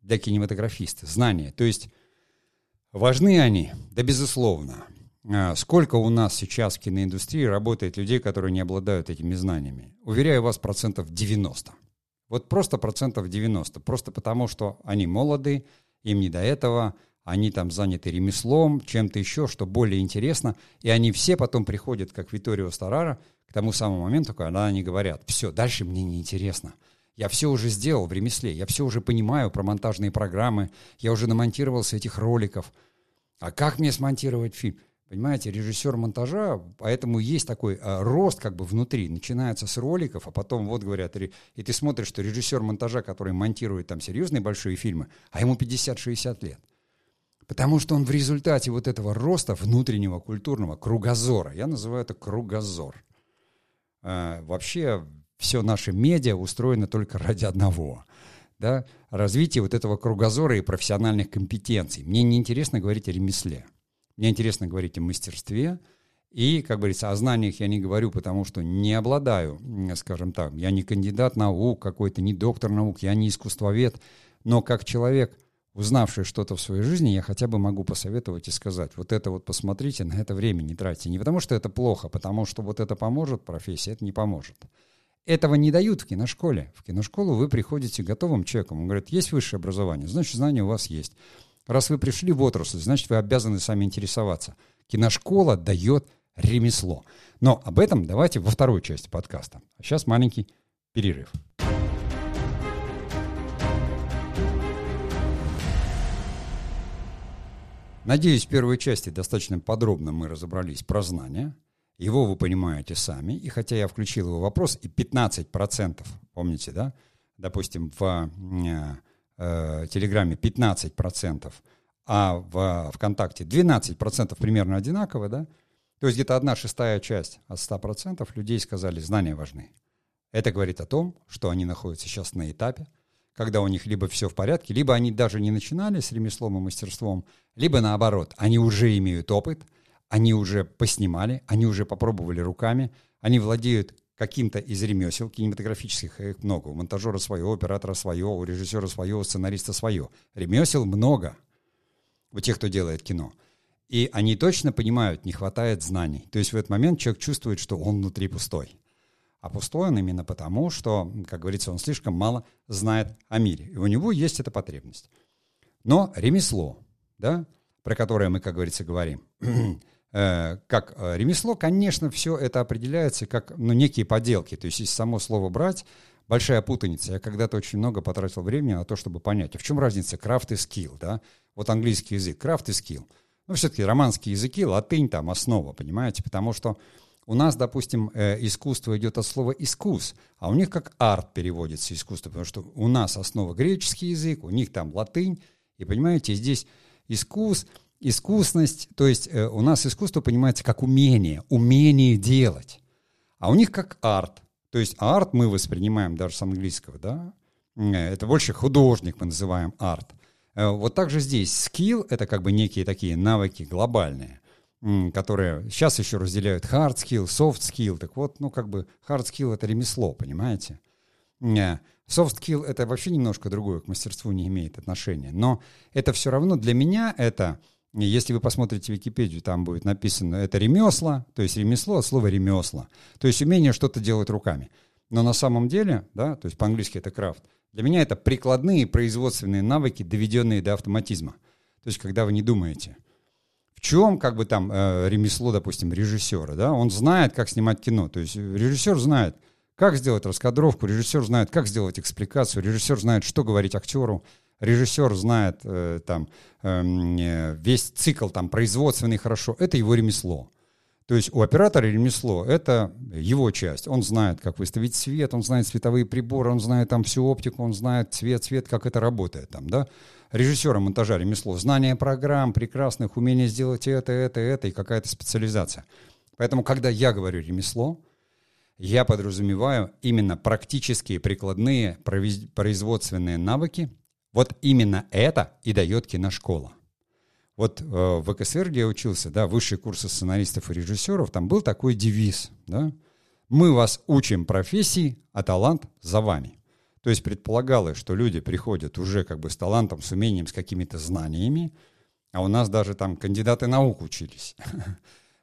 для 0.03 0.19
кинематографиста. 0.19 1.07
Знания. 1.07 1.51
То 1.51 1.65
есть 1.65 1.89
Важны 2.95 3.41
они? 3.41 3.73
Да, 3.91 4.05
безусловно. 4.05 4.85
А, 5.29 5.57
сколько 5.57 5.97
у 5.97 6.11
нас 6.11 6.33
сейчас 6.33 6.77
в 6.77 6.79
киноиндустрии 6.79 7.43
работает 7.43 7.97
людей, 7.97 8.21
которые 8.21 8.53
не 8.53 8.61
обладают 8.61 9.11
этими 9.11 9.35
знаниями? 9.35 9.93
Уверяю 10.05 10.43
вас, 10.43 10.59
процентов 10.59 11.11
90. 11.11 11.73
Вот 12.29 12.49
просто 12.49 12.79
процентов 12.79 13.29
90. 13.29 13.81
Просто 13.81 14.13
потому, 14.13 14.47
что 14.47 14.79
они 14.85 15.09
молоды, 15.09 15.65
им 16.05 16.21
не 16.21 16.29
до 16.29 16.39
этого, 16.39 16.95
они 17.25 17.51
там 17.51 17.73
заняты 17.73 18.13
ремеслом, 18.13 18.81
чем-то 18.81 19.19
еще, 19.19 19.49
что 19.49 19.67
более 19.67 20.01
интересно, 20.01 20.55
и 20.81 20.89
они 20.89 21.11
все 21.11 21.37
потом 21.37 21.65
приходят, 21.65 22.13
как 22.13 22.33
Виторио 22.33 22.71
Старара, 22.71 23.19
к 23.49 23.53
тому 23.53 23.73
самому 23.73 24.03
моменту, 24.03 24.35
когда 24.35 24.67
они 24.67 24.85
говорят, 24.85 25.25
все, 25.27 25.51
дальше 25.51 25.85
мне 25.85 26.05
не 26.05 26.21
интересно. 26.21 26.75
Я 27.17 27.29
все 27.29 27.51
уже 27.51 27.69
сделал 27.69 28.07
в 28.07 28.13
ремесле, 28.13 28.53
я 28.53 28.67
все 28.67 28.85
уже 28.85 29.01
понимаю 29.01 29.51
про 29.51 29.63
монтажные 29.63 30.11
программы, 30.11 30.71
я 30.99 31.13
уже 31.13 31.29
намонтировался 31.29 31.97
этих 31.97 32.19
роликов. 32.19 32.73
А 33.39 33.53
как 33.53 33.79
мне 33.79 33.93
смонтировать 33.93 34.55
фильм? 34.55 34.79
Понимаете, 35.09 35.53
режиссер 35.53 35.97
монтажа, 35.97 36.61
поэтому 36.79 37.21
есть 37.21 37.47
такой 37.47 37.79
а, 37.81 38.03
рост 38.03 38.41
как 38.41 38.57
бы 38.57 38.65
внутри. 38.65 39.09
Начинается 39.09 39.67
с 39.67 39.77
роликов, 39.77 40.27
а 40.27 40.33
потом 40.33 40.67
вот 40.67 40.83
говорят, 40.83 41.15
и 41.17 41.63
ты 41.63 41.73
смотришь, 41.73 42.09
что 42.09 42.23
режиссер 42.23 42.61
монтажа, 42.63 43.03
который 43.03 43.33
монтирует 43.33 43.87
там 43.87 44.01
серьезные 44.01 44.41
большие 44.41 44.75
фильмы, 44.77 45.07
а 45.31 45.41
ему 45.41 45.55
50-60 45.55 46.45
лет. 46.45 46.59
Потому 47.47 47.79
что 47.79 47.95
он 47.95 48.05
в 48.05 48.11
результате 48.11 48.71
вот 48.71 48.89
этого 48.89 49.15
роста 49.15 49.55
внутреннего 49.55 50.19
культурного 50.19 50.75
кругозора, 50.75 51.53
я 51.53 51.67
называю 51.67 52.03
это 52.03 52.15
кругозор. 52.15 53.05
А, 54.03 54.43
вообще 54.43 55.07
все 55.45 55.61
наше 55.61 55.93
медиа 55.93 56.37
устроено 56.37 56.87
только 56.87 57.19
ради 57.19 57.45
одного 57.45 58.05
да, 58.59 58.87
развития 59.11 59.61
вот 59.61 59.75
этого 59.75 59.99
кругозора 59.99 60.57
и 60.57 60.63
профессиональных 60.63 61.29
компетенций. 61.29 62.03
Мне 62.03 62.23
не 62.23 62.39
интересно 62.39 62.81
говорить 62.81 63.09
о 63.09 63.13
ремесле. 63.13 63.67
Мне 64.17 64.31
интересно 64.31 64.67
говорить 64.67 64.97
о 64.97 65.03
мастерстве. 65.03 65.79
И, 66.31 66.63
как 66.63 66.79
говорится, 66.79 67.11
о 67.11 67.17
знаниях 67.17 67.61
я 67.61 67.69
не 67.69 67.79
говорю, 67.79 68.11
потому 68.11 68.45
что 68.45 68.63
не 68.63 68.95
обладаю, 68.95 69.61
скажем 69.97 70.33
так, 70.33 70.55
я 70.55 70.71
не 70.71 70.83
кандидат 70.83 71.37
наук 71.37 71.83
какой-то, 71.83 72.23
не 72.23 72.33
доктор 72.33 72.71
наук, 72.71 73.03
я 73.03 73.15
не 73.15 73.29
искусствовед. 73.29 74.01
Но 74.45 74.63
как 74.63 74.85
человек, 74.85 75.39
узнавший 75.75 76.25
что-то 76.25 76.57
в 76.57 76.61
своей 76.61 76.83
жизни, 76.83 77.11
я 77.11 77.21
хотя 77.21 77.47
бы 77.49 77.59
могу 77.59 77.85
посоветовать 77.85 78.49
и 78.49 78.51
сказать, 78.51 78.93
вот 78.97 79.13
это 79.13 79.31
вот 79.31 79.45
посмотрите, 79.45 80.05
на 80.05 80.15
это 80.15 80.35
время 80.35 80.63
не 80.63 80.75
тратьте. 80.75 81.11
Не 81.11 81.19
потому 81.19 81.39
что 81.39 81.55
это 81.55 81.69
плохо, 81.69 82.09
потому 82.09 82.47
что 82.47 82.63
вот 82.63 82.81
это 82.81 82.97
поможет 82.97 83.45
профессии, 83.45 83.93
это 83.93 84.05
не 84.05 84.13
поможет. 84.13 84.57
Этого 85.27 85.55
не 85.55 85.71
дают 85.71 86.03
в 86.03 86.07
киношколе. 86.07 86.71
В 86.77 86.83
киношколу 86.83 87.35
вы 87.35 87.49
приходите 87.49 88.03
готовым 88.03 88.45
человеком. 88.45 88.81
Он 88.81 88.87
говорит, 88.87 89.09
есть 89.09 89.33
высшее 89.33 89.59
образование, 89.59 90.07
значит, 90.07 90.35
знания 90.35 90.63
у 90.63 90.67
вас 90.67 90.87
есть. 90.87 91.15
Раз 91.67 91.89
вы 91.89 91.97
пришли 91.97 92.31
в 92.31 92.43
отрасль, 92.43 92.79
значит, 92.79 93.09
вы 93.09 93.17
обязаны 93.17 93.59
сами 93.59 93.87
интересоваться. 93.87 94.55
Киношкола 94.87 95.57
дает 95.57 96.07
ремесло. 96.37 97.05
Но 97.41 97.63
об 97.65 97.79
этом 97.79 98.05
давайте 98.05 98.39
во 98.39 98.51
второй 98.51 98.83
части 98.83 99.09
подкаста. 99.09 99.63
А 99.79 99.83
сейчас 99.83 100.07
маленький 100.07 100.47
перерыв. 100.93 101.33
Надеюсь, 108.05 108.45
в 108.45 108.49
первой 108.49 108.77
части 108.77 109.09
достаточно 109.09 109.59
подробно 109.59 110.13
мы 110.13 110.29
разобрались 110.29 110.83
про 110.83 111.01
знания. 111.01 111.57
Его 111.99 112.27
вы 112.27 112.37
понимаете 112.37 112.95
сами, 112.95 113.35
и 113.35 113.49
хотя 113.49 113.77
я 113.77 113.89
включил 113.89 114.29
его 114.29 114.41
вопрос, 114.41 114.79
и 114.83 114.89
15%, 114.89 116.05
помните, 116.33 116.73
да, 116.73 116.93
допустим, 117.39 117.93
в 117.99 118.31
э, 118.37 118.97
э, 119.39 119.87
Телеграме 119.89 120.35
15%, 120.35 121.53
а 122.07 122.35
в 122.37 122.91
ВКонтакте 122.95 123.45
12% 123.45 124.37
примерно 124.37 124.77
одинаково, 124.77 125.29
да, 125.29 125.47
то 126.01 126.07
есть 126.09 126.17
где-то 126.17 126.37
одна 126.37 126.57
шестая 126.57 127.01
часть 127.01 127.41
от 127.49 127.59
100% 127.59 128.29
людей 128.35 128.59
сказали, 128.59 129.01
знания 129.01 129.35
важны. 129.35 129.71
Это 130.33 130.51
говорит 130.51 130.81
о 130.81 130.87
том, 130.87 131.17
что 131.29 131.49
они 131.49 131.65
находятся 131.65 132.07
сейчас 132.09 132.35
на 132.35 132.51
этапе, 132.51 132.89
когда 133.33 133.61
у 133.61 133.69
них 133.69 133.87
либо 133.87 134.09
все 134.09 134.29
в 134.29 134.35
порядке, 134.35 134.75
либо 134.75 134.95
они 134.95 135.13
даже 135.13 135.41
не 135.41 135.51
начинали 135.51 136.01
с 136.01 136.13
ремеслом 136.13 136.59
и 136.59 136.61
мастерством, 136.61 137.25
либо 137.55 137.81
наоборот, 137.81 138.35
они 138.37 138.59
уже 138.59 138.97
имеют 138.99 139.31
опыт, 139.31 139.63
они 140.15 140.33
уже 140.33 140.63
поснимали, 140.63 141.43
они 141.49 141.67
уже 141.67 141.85
попробовали 141.85 142.39
руками, 142.39 142.93
они 143.21 143.41
владеют 143.41 143.97
каким-то 144.17 144.61
из 144.61 144.81
ремесел 144.85 145.29
кинематографических, 145.29 146.21
их 146.21 146.45
много. 146.45 146.69
У 146.69 146.75
монтажера 146.75 147.19
свое, 147.19 147.45
у 147.45 147.53
оператора 147.53 147.95
свое, 147.95 148.25
у 148.25 148.45
режиссера 148.45 148.87
свое, 148.87 149.17
у 149.17 149.25
сценариста 149.25 149.73
свое. 149.73 150.11
Ремесел 150.35 150.85
много 150.85 151.37
у 152.31 152.39
тех, 152.39 152.59
кто 152.59 152.69
делает 152.69 153.03
кино. 153.03 153.33
И 153.89 154.09
они 154.13 154.37
точно 154.37 154.71
понимают, 154.71 155.25
не 155.25 155.33
хватает 155.33 155.83
знаний. 155.83 156.29
То 156.31 156.39
есть 156.39 156.53
в 156.53 156.57
этот 156.57 156.71
момент 156.71 157.01
человек 157.01 157.21
чувствует, 157.21 157.59
что 157.59 157.77
он 157.77 157.97
внутри 157.97 158.29
пустой. 158.29 158.79
А 159.41 159.51
пустой 159.51 159.89
он 159.89 159.99
именно 159.99 160.25
потому, 160.25 160.71
что, 160.71 161.13
как 161.27 161.41
говорится, 161.41 161.73
он 161.73 161.79
слишком 161.79 162.15
мало 162.15 162.45
знает 162.69 163.17
о 163.29 163.41
мире. 163.41 163.65
И 163.67 163.79
у 163.79 163.89
него 163.89 164.13
есть 164.13 164.39
эта 164.39 164.53
потребность. 164.53 165.11
Но 165.83 166.13
ремесло, 166.15 166.79
да, 167.19 167.47
про 167.83 167.97
которое 167.97 168.29
мы, 168.29 168.39
как 168.39 168.55
говорится, 168.55 168.85
говорим, 168.85 169.21
как 170.69 170.95
э, 170.97 171.17
ремесло, 171.17 171.57
конечно, 171.57 172.09
все 172.09 172.37
это 172.37 172.61
определяется 172.61 173.27
как 173.27 173.53
ну, 173.57 173.73
некие 173.73 174.07
поделки. 174.07 174.57
То 174.57 174.67
есть, 174.67 174.79
если 174.79 174.95
само 174.95 175.19
слово 175.19 175.49
брать, 175.49 175.85
большая 176.29 176.63
путаница. 176.63 177.15
Я 177.15 177.19
когда-то 177.19 177.57
очень 177.57 177.79
много 177.79 178.01
потратил 178.01 178.43
времени 178.43 178.75
на 178.75 178.85
то, 178.85 178.95
чтобы 178.95 179.19
понять, 179.19 179.57
а 179.57 179.59
в 179.59 179.63
чем 179.65 179.79
разница 179.79 180.17
крафт 180.17 180.53
и 180.53 180.57
скилл, 180.57 180.97
да? 181.01 181.21
Вот 181.57 181.69
английский 181.69 182.15
язык, 182.15 182.39
крафт 182.39 182.69
и 182.69 182.73
скилл. 182.73 183.09
Ну, 183.47 183.55
все-таки 183.55 183.85
романские 183.85 184.33
языки, 184.33 184.65
латынь 184.65 185.09
там 185.09 185.31
основа, 185.31 185.73
понимаете? 185.73 186.23
Потому 186.23 186.53
что 186.53 186.79
у 187.27 187.35
нас, 187.35 187.57
допустим, 187.57 188.11
э, 188.15 188.39
искусство 188.41 188.97
идет 188.97 189.19
от 189.19 189.27
слова 189.27 189.51
«искус», 189.51 190.15
а 190.39 190.49
у 190.49 190.55
них 190.55 190.71
как 190.71 190.93
арт 190.99 191.33
переводится 191.35 191.95
искусство, 191.95 192.31
потому 192.31 192.45
что 192.45 192.65
у 192.75 192.89
нас 192.89 193.17
основа 193.17 193.55
греческий 193.55 194.09
язык, 194.09 194.45
у 194.45 194.51
них 194.51 194.73
там 194.73 194.95
латынь, 194.95 195.43
и, 195.79 195.85
понимаете, 195.85 196.35
здесь 196.35 196.67
искус, 197.09 197.67
искусность, 198.01 198.89
то 198.97 199.07
есть 199.07 199.29
э, 199.31 199.49
у 199.49 199.61
нас 199.61 199.87
искусство 199.87 200.21
понимается 200.21 200.65
как 200.65 200.83
умение, 200.83 201.43
умение 201.49 202.17
делать, 202.17 202.81
а 203.39 203.51
у 203.51 203.55
них 203.55 203.71
как 203.71 203.99
арт. 204.01 204.43
То 204.71 204.79
есть 204.79 204.97
арт 204.99 205.35
мы 205.35 205.49
воспринимаем 205.49 206.17
даже 206.17 206.37
с 206.37 206.43
английского, 206.43 206.99
да, 206.99 207.33
э, 207.77 207.93
это 207.93 208.27
больше 208.27 208.53
художник 208.53 209.17
мы 209.21 209.27
называем 209.27 209.75
арт– 209.79 210.11
Э, 210.55 210.71
вот 210.71 210.95
также 210.95 211.21
здесь 211.21 211.57
скилл— 211.57 212.07
это 212.11 212.27
как 212.27 212.43
бы 212.43 212.53
некие 212.53 212.85
такие 212.85 213.17
навыки 213.17 213.65
глобальные, 213.65 214.41
которые 215.13 215.69
сейчас 215.71 215.99
еще 215.99 216.19
разделяют 216.19 216.65
hard 216.65 216.97
skill, 216.97 217.25
soft 217.25 217.61
skill. 217.61 217.99
Так 217.99 218.17
вот, 218.17 218.41
ну 218.41 218.51
как 218.51 218.69
бы 218.69 218.87
hard 219.09 219.25
skill— 219.25 219.53
это 219.55 219.67
ремесло, 219.67 220.13
понимаете? 220.13 220.81
Э, 221.41 221.79
soft 222.09 222.41
skill— 222.41 222.65
это 222.67 222.87
вообще 222.87 223.11
немножко 223.11 223.51
другое, 223.51 223.81
к 223.81 223.89
мастерству 223.89 224.33
не 224.33 224.47
имеет 224.47 224.79
отношения. 224.79 225.31
Но 225.33 225.61
это 225.93 226.13
все 226.13 226.31
равно 226.31 226.57
для 226.57 226.75
меня 226.75 227.15
это... 227.17 227.61
Если 227.95 228.33
вы 228.33 228.41
посмотрите 228.41 228.93
Википедию, 228.93 229.41
там 229.41 229.65
будет 229.65 229.85
написано, 229.85 230.37
это 230.37 230.59
ремесла, 230.59 231.27
то 231.35 231.43
есть 231.43 231.57
ремесло 231.57 231.99
от 231.99 232.07
слова 232.07 232.27
ремесла, 232.27 232.89
то 233.19 233.29
есть 233.29 233.41
умение 233.41 233.73
что-то 233.73 234.01
делать 234.01 234.31
руками. 234.31 234.71
Но 235.11 235.23
на 235.23 235.33
самом 235.33 235.69
деле, 235.69 236.09
да, 236.13 236.35
то 236.35 236.47
есть 236.47 236.59
по-английски 236.59 236.99
это 236.99 237.13
крафт, 237.13 237.45
для 237.73 237.83
меня 237.83 238.03
это 238.03 238.17
прикладные 238.17 238.87
производственные 238.87 239.63
навыки, 239.63 240.03
доведенные 240.03 240.63
до 240.63 240.75
автоматизма. 240.75 241.35
То 241.83 241.89
есть, 241.89 241.99
когда 241.99 242.25
вы 242.25 242.33
не 242.33 242.41
думаете, 242.41 242.97
в 243.75 243.81
чем 243.81 244.19
как 244.19 244.37
бы 244.37 244.45
там 244.45 244.71
э, 244.73 245.09
ремесло, 245.09 245.53
допустим, 245.53 245.93
режиссера, 245.93 246.55
да, 246.55 246.73
он 246.73 246.91
знает, 246.91 247.35
как 247.35 247.49
снимать 247.49 247.81
кино. 247.81 248.09
То 248.09 248.21
есть 248.21 248.37
режиссер 248.37 248.99
знает, 248.99 249.37
как 249.75 249.97
сделать 249.97 250.25
раскадровку, 250.25 250.87
режиссер 250.87 251.25
знает, 251.25 251.51
как 251.51 251.67
сделать 251.67 251.99
экспликацию, 251.99 252.63
режиссер 252.63 252.99
знает, 253.01 253.25
что 253.25 253.45
говорить 253.45 253.75
актеру, 253.75 254.25
режиссер 254.65 255.15
знает 255.15 255.61
э, 255.65 256.01
там 256.07 256.29
эм, 256.63 257.17
э, 257.17 257.57
весь 257.61 257.91
цикл 257.91 258.29
там 258.29 258.49
производственный 258.49 259.17
хорошо. 259.17 259.57
Это 259.59 259.77
его 259.77 259.95
ремесло. 259.95 260.51
То 261.07 261.15
есть 261.15 261.31
у 261.35 261.43
оператора 261.43 261.87
ремесло— 261.87 262.45
это 262.49 262.93
его 263.13 263.51
часть. 263.51 263.87
Он 263.89 264.03
знает, 264.03 264.41
как 264.41 264.59
выставить 264.59 264.95
свет, 264.95 265.35
он 265.35 265.43
знает 265.43 265.67
световые 265.67 266.07
приборы, 266.07 266.51
он 266.51 266.61
знает 266.61 266.89
там 266.89 267.05
всю 267.05 267.27
оптику, 267.27 267.63
он 267.63 267.75
знает 267.75 268.15
цвет, 268.15 268.45
цвет, 268.45 268.69
как 268.69 268.87
это 268.87 269.01
работает 269.01 269.51
там, 269.51 269.69
да. 269.69 269.87
Режиссера 270.33 270.81
монтажа 270.81 271.19
ремесло— 271.19 271.57
знание 271.59 271.95
программ 271.95 272.53
прекрасных, 272.55 273.19
умение 273.19 273.49
сделать 273.49 273.87
это, 273.87 274.13
это, 274.13 274.41
это 274.41 274.69
и 274.69 274.73
какая-то 274.73 275.09
специализация. 275.09 275.85
Поэтому, 276.37 276.65
когда 276.65 276.89
я 276.89 277.13
говорю 277.13 277.41
ремесло, 277.41 278.01
я 278.79 279.05
подразумеваю 279.05 279.93
именно 280.03 280.37
практические 280.37 281.21
прикладные 281.21 281.99
производственные 282.03 283.39
навыки. 283.39 283.91
Вот 284.35 284.57
именно 284.63 285.07
это 285.13 285.57
и 285.63 285.73
дает 285.73 286.09
киношкола. 286.09 286.73
Вот 287.57 287.81
э, 287.81 287.85
в 287.85 288.23
ВКСР, 288.25 288.69
где 288.69 288.81
я 288.81 288.89
учился, 288.89 289.31
да, 289.31 289.47
высшие 289.47 289.79
курсы 289.79 290.09
сценаристов 290.09 290.71
и 290.71 290.75
режиссеров, 290.75 291.31
там 291.31 291.47
был 291.47 291.63
такой 291.63 291.95
девиз, 291.95 292.51
да, 292.67 292.93
мы 293.49 293.73
вас 293.73 294.03
учим 294.09 294.45
профессии, 294.45 295.23
а 295.33 295.45
талант 295.45 295.87
за 296.01 296.21
вами. 296.21 296.59
То 297.03 297.11
есть 297.11 297.23
предполагалось, 297.23 297.97
что 297.97 298.17
люди 298.17 298.41
приходят 298.41 298.99
уже 298.99 299.23
как 299.23 299.39
бы 299.39 299.51
с 299.51 299.57
талантом, 299.57 300.03
с 300.03 300.11
умением, 300.11 300.49
с 300.49 300.53
какими-то 300.53 300.99
знаниями, 300.99 301.73
а 302.33 302.43
у 302.43 302.49
нас 302.49 302.69
даже 302.69 302.95
там 302.95 303.17
кандидаты 303.17 303.67
наук 303.67 304.03
учились. 304.03 304.57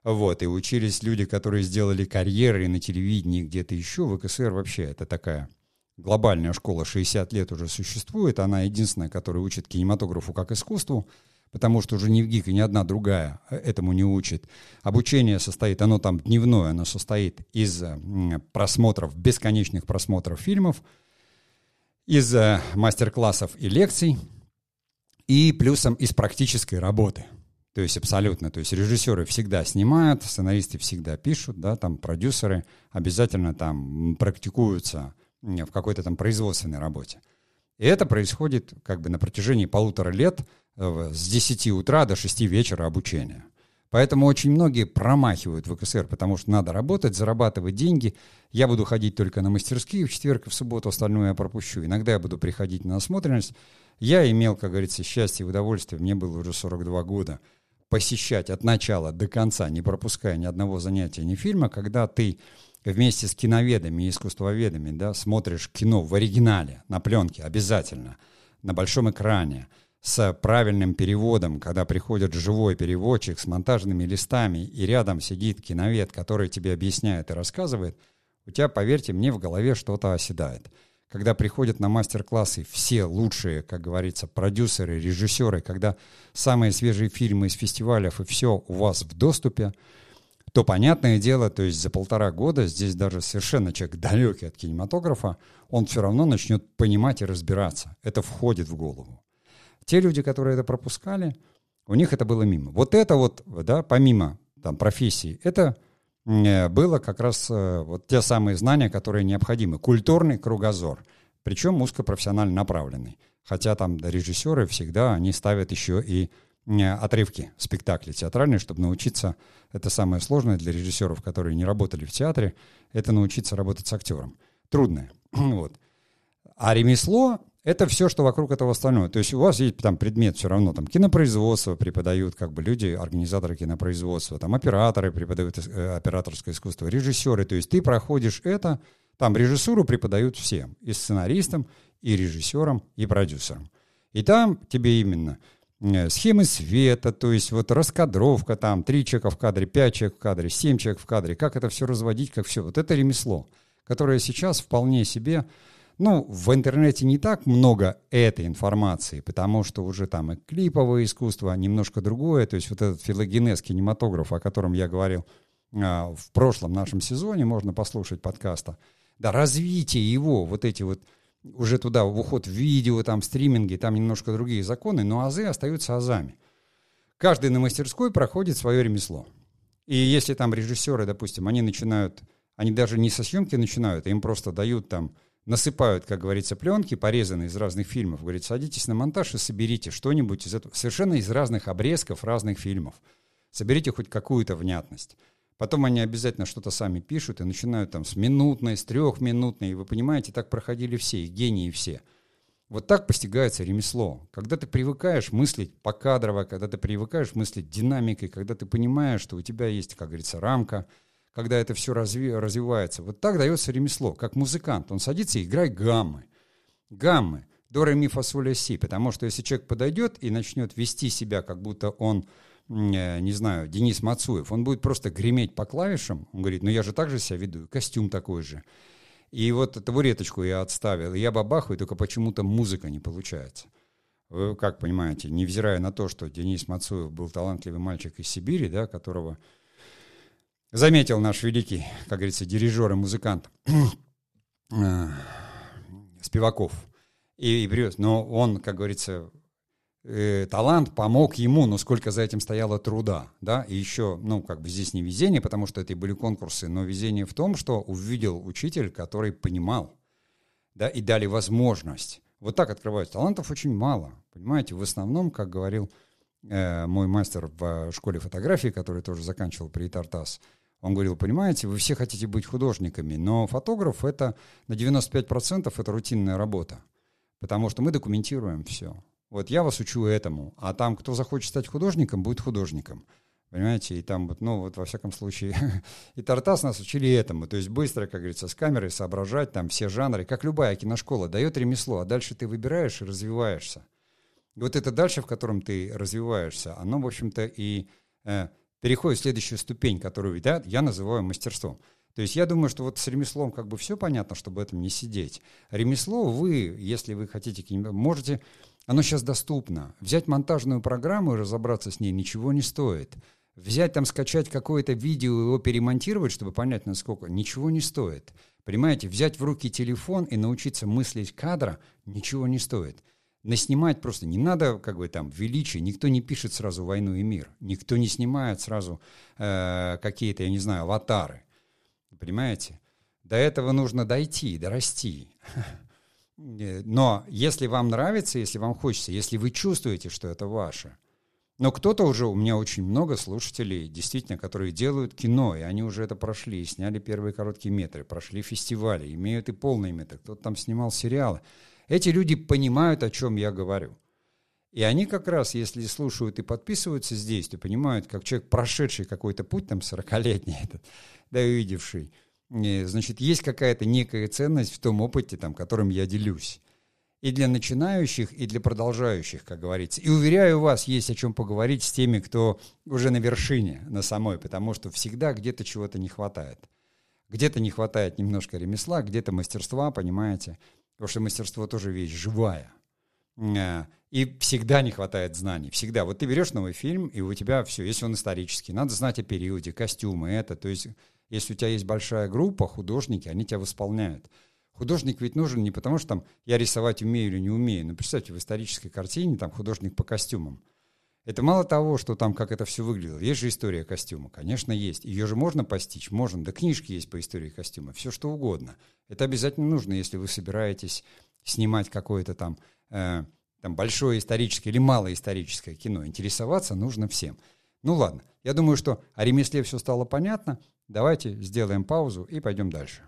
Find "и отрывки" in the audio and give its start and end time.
116.06-117.52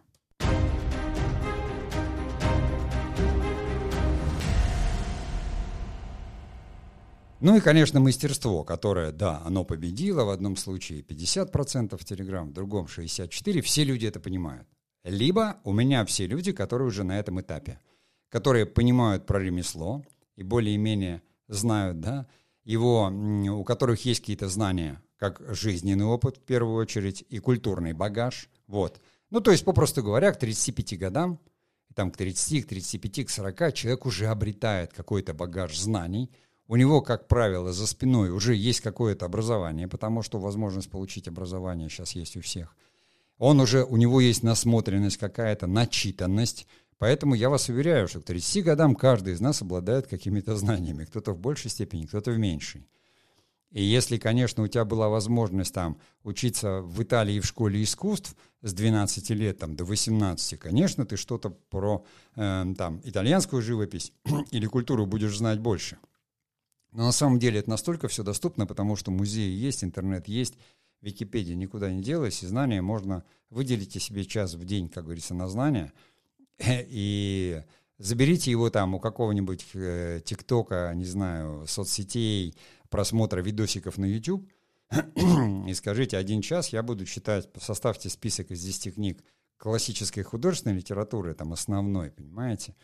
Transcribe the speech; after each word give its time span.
Ну 7.42 7.58
и, 7.58 7.60
конечно, 7.60 8.00
мастерство, 8.00 8.64
которое, 8.64 9.12
да, 9.12 9.42
оно 9.44 9.66
победило 9.66 10.24
в 10.24 10.30
одном 10.30 10.56
случае 10.56 11.02
50% 11.02 11.90
Telegram, 12.00 12.46
в 12.46 12.54
другом 12.54 12.86
64%. 12.86 13.60
Все 13.60 13.84
люди 13.84 14.06
это 14.06 14.22
понимают. 14.22 14.66
Либо 15.04 15.58
у 15.66 15.74
меня 15.74 16.06
все 16.06 16.26
люди, 16.26 16.54
которые 16.54 16.88
уже 16.88 17.04
на 17.04 17.20
этом 17.20 17.42
этапе, 17.42 17.82
которые 18.30 18.66
понимают 18.66 19.26
про 19.26 19.40
ремесло 19.40 20.06
и 20.38 20.44
более-менее 20.44 21.22
знают, 21.50 22.00
да, 22.00 22.28
его, 22.64 23.12
у 23.12 23.66
которых 23.66 24.06
есть 24.06 24.22
какие-то 24.22 24.48
знания, 24.48 25.02
как 25.24 25.42
жизненный 25.56 26.06
опыт 26.06 26.38
в 26.38 26.42
первую 26.42 26.76
очередь 26.76 27.26
и 27.30 27.40
культурный 27.40 27.94
багаж. 27.94 28.50
Вот. 28.68 29.00
Ну, 29.30 29.40
то 29.40 29.52
есть, 29.52 29.64
попросту 29.64 30.04
говоря, 30.04 30.32
к 30.34 30.40
35 30.40 31.00
годам, 31.00 31.40
там 31.96 32.12
к 32.12 32.18
30, 32.18 32.66
к 32.66 32.68
35, 32.68 33.26
к 33.28 33.30
40 33.30 33.74
человек 33.74 34.06
уже 34.06 34.28
обретает 34.28 34.94
какой-то 34.94 35.34
багаж 35.34 35.80
знаний– 35.80 36.30
у 36.70 36.78
него, 36.78 37.02
как 37.02 37.28
правило, 37.28 37.74
за 37.74 37.86
спиной 37.86 38.30
уже 38.30 38.56
есть 38.56 38.80
какое-то 38.80 39.26
образование, 39.26 39.88
потому 39.88 40.24
что 40.24 40.40
возможность 40.40 40.90
получить 40.90 41.28
образование 41.28 41.90
сейчас 41.90 42.14
есть 42.14 42.38
у 42.38 42.42
всех. 42.42 42.76
Он 43.38 43.60
уже, 43.60 43.84
у 43.84 43.98
него 43.98 44.22
есть 44.22 44.44
насмотренность 44.44 45.18
какая-то, 45.18 45.68
начитанность, 45.68 46.68
Поэтому 47.00 47.36
я 47.36 47.50
вас 47.50 47.68
уверяю, 47.68 48.08
что 48.08 48.22
к 48.22 48.24
30 48.24 48.64
годам 48.64 48.96
каждый 48.96 49.34
из 49.34 49.42
нас 49.42 49.62
обладает 49.62 50.08
какими-то 50.08 50.56
знаниями. 50.56 51.04
Кто-то 51.04 51.34
в 51.34 51.38
большей 51.38 51.70
степени, 51.70 52.06
кто-то 52.06 52.32
в 52.32 52.38
меньшей. 52.38 52.88
И 53.74 53.84
если, 53.84 54.18
конечно, 54.18 54.64
у 54.64 54.68
тебя 54.68 54.86
была 54.86 55.10
возможность 55.10 55.74
там 55.74 55.98
учиться 56.24 56.82
в 56.82 57.02
Италии 57.02 57.40
в 57.40 57.46
школе 57.46 57.82
искусств 57.82 58.36
с 58.62 58.72
12 58.72 59.32
лет 59.32 59.58
там, 59.58 59.76
до 59.76 59.84
18, 59.84 60.60
конечно, 60.60 61.08
ты 61.08 61.18
что-то 61.18 61.50
про 61.50 62.06
э, 62.36 62.66
там, 62.78 63.02
итальянскую 63.04 63.64
живопись 63.64 64.14
или 64.52 64.68
культуру 64.68 65.08
будешь 65.08 65.36
знать 65.36 65.60
больше. 65.60 65.98
Но 66.92 67.06
на 67.06 67.12
самом 67.12 67.40
деле 67.40 67.60
это 67.62 67.72
настолько 67.72 68.08
все 68.08 68.22
доступно, 68.22 68.68
потому 68.68 68.96
что 68.96 69.10
музеи 69.10 69.52
есть, 69.52 69.84
интернет 69.84 70.28
есть, 70.28 70.54
Википедия 71.02 71.56
никуда 71.56 71.92
не 71.92 72.04
делась, 72.04 72.44
и 72.44 72.48
знания 72.48 72.84
можно 72.84 73.24
выделите 73.50 74.00
себе 74.00 74.24
час 74.24 74.54
в 74.54 74.64
день, 74.66 74.88
как 74.88 75.06
говорится, 75.06 75.34
на 75.34 75.50
знания, 75.50 75.92
и 76.60 77.64
заберите 77.98 78.52
его 78.52 78.70
там 78.70 78.94
у 78.94 79.00
какого-нибудь 79.00 79.66
э, 79.74 80.22
ТикТока, 80.24 80.92
не 80.96 81.06
знаю, 81.06 81.66
соцсетей, 81.68 82.56
просмотра 82.94 83.42
видосиков 83.42 83.98
на 83.98 84.06
YouTube, 84.06 84.48
и 85.68 85.74
скажите, 85.74 86.16
один 86.16 86.44
час 86.44 86.70
я 86.70 86.84
буду 86.84 87.08
читать, 87.08 87.50
составьте 87.60 88.08
список 88.08 88.52
из 88.52 88.64
10 88.64 88.94
книг 88.94 89.24
классической 89.58 90.22
художественной 90.22 90.76
литературы, 90.76 91.34
там 91.34 91.54
основной, 91.54 92.12
понимаете, 92.12 92.76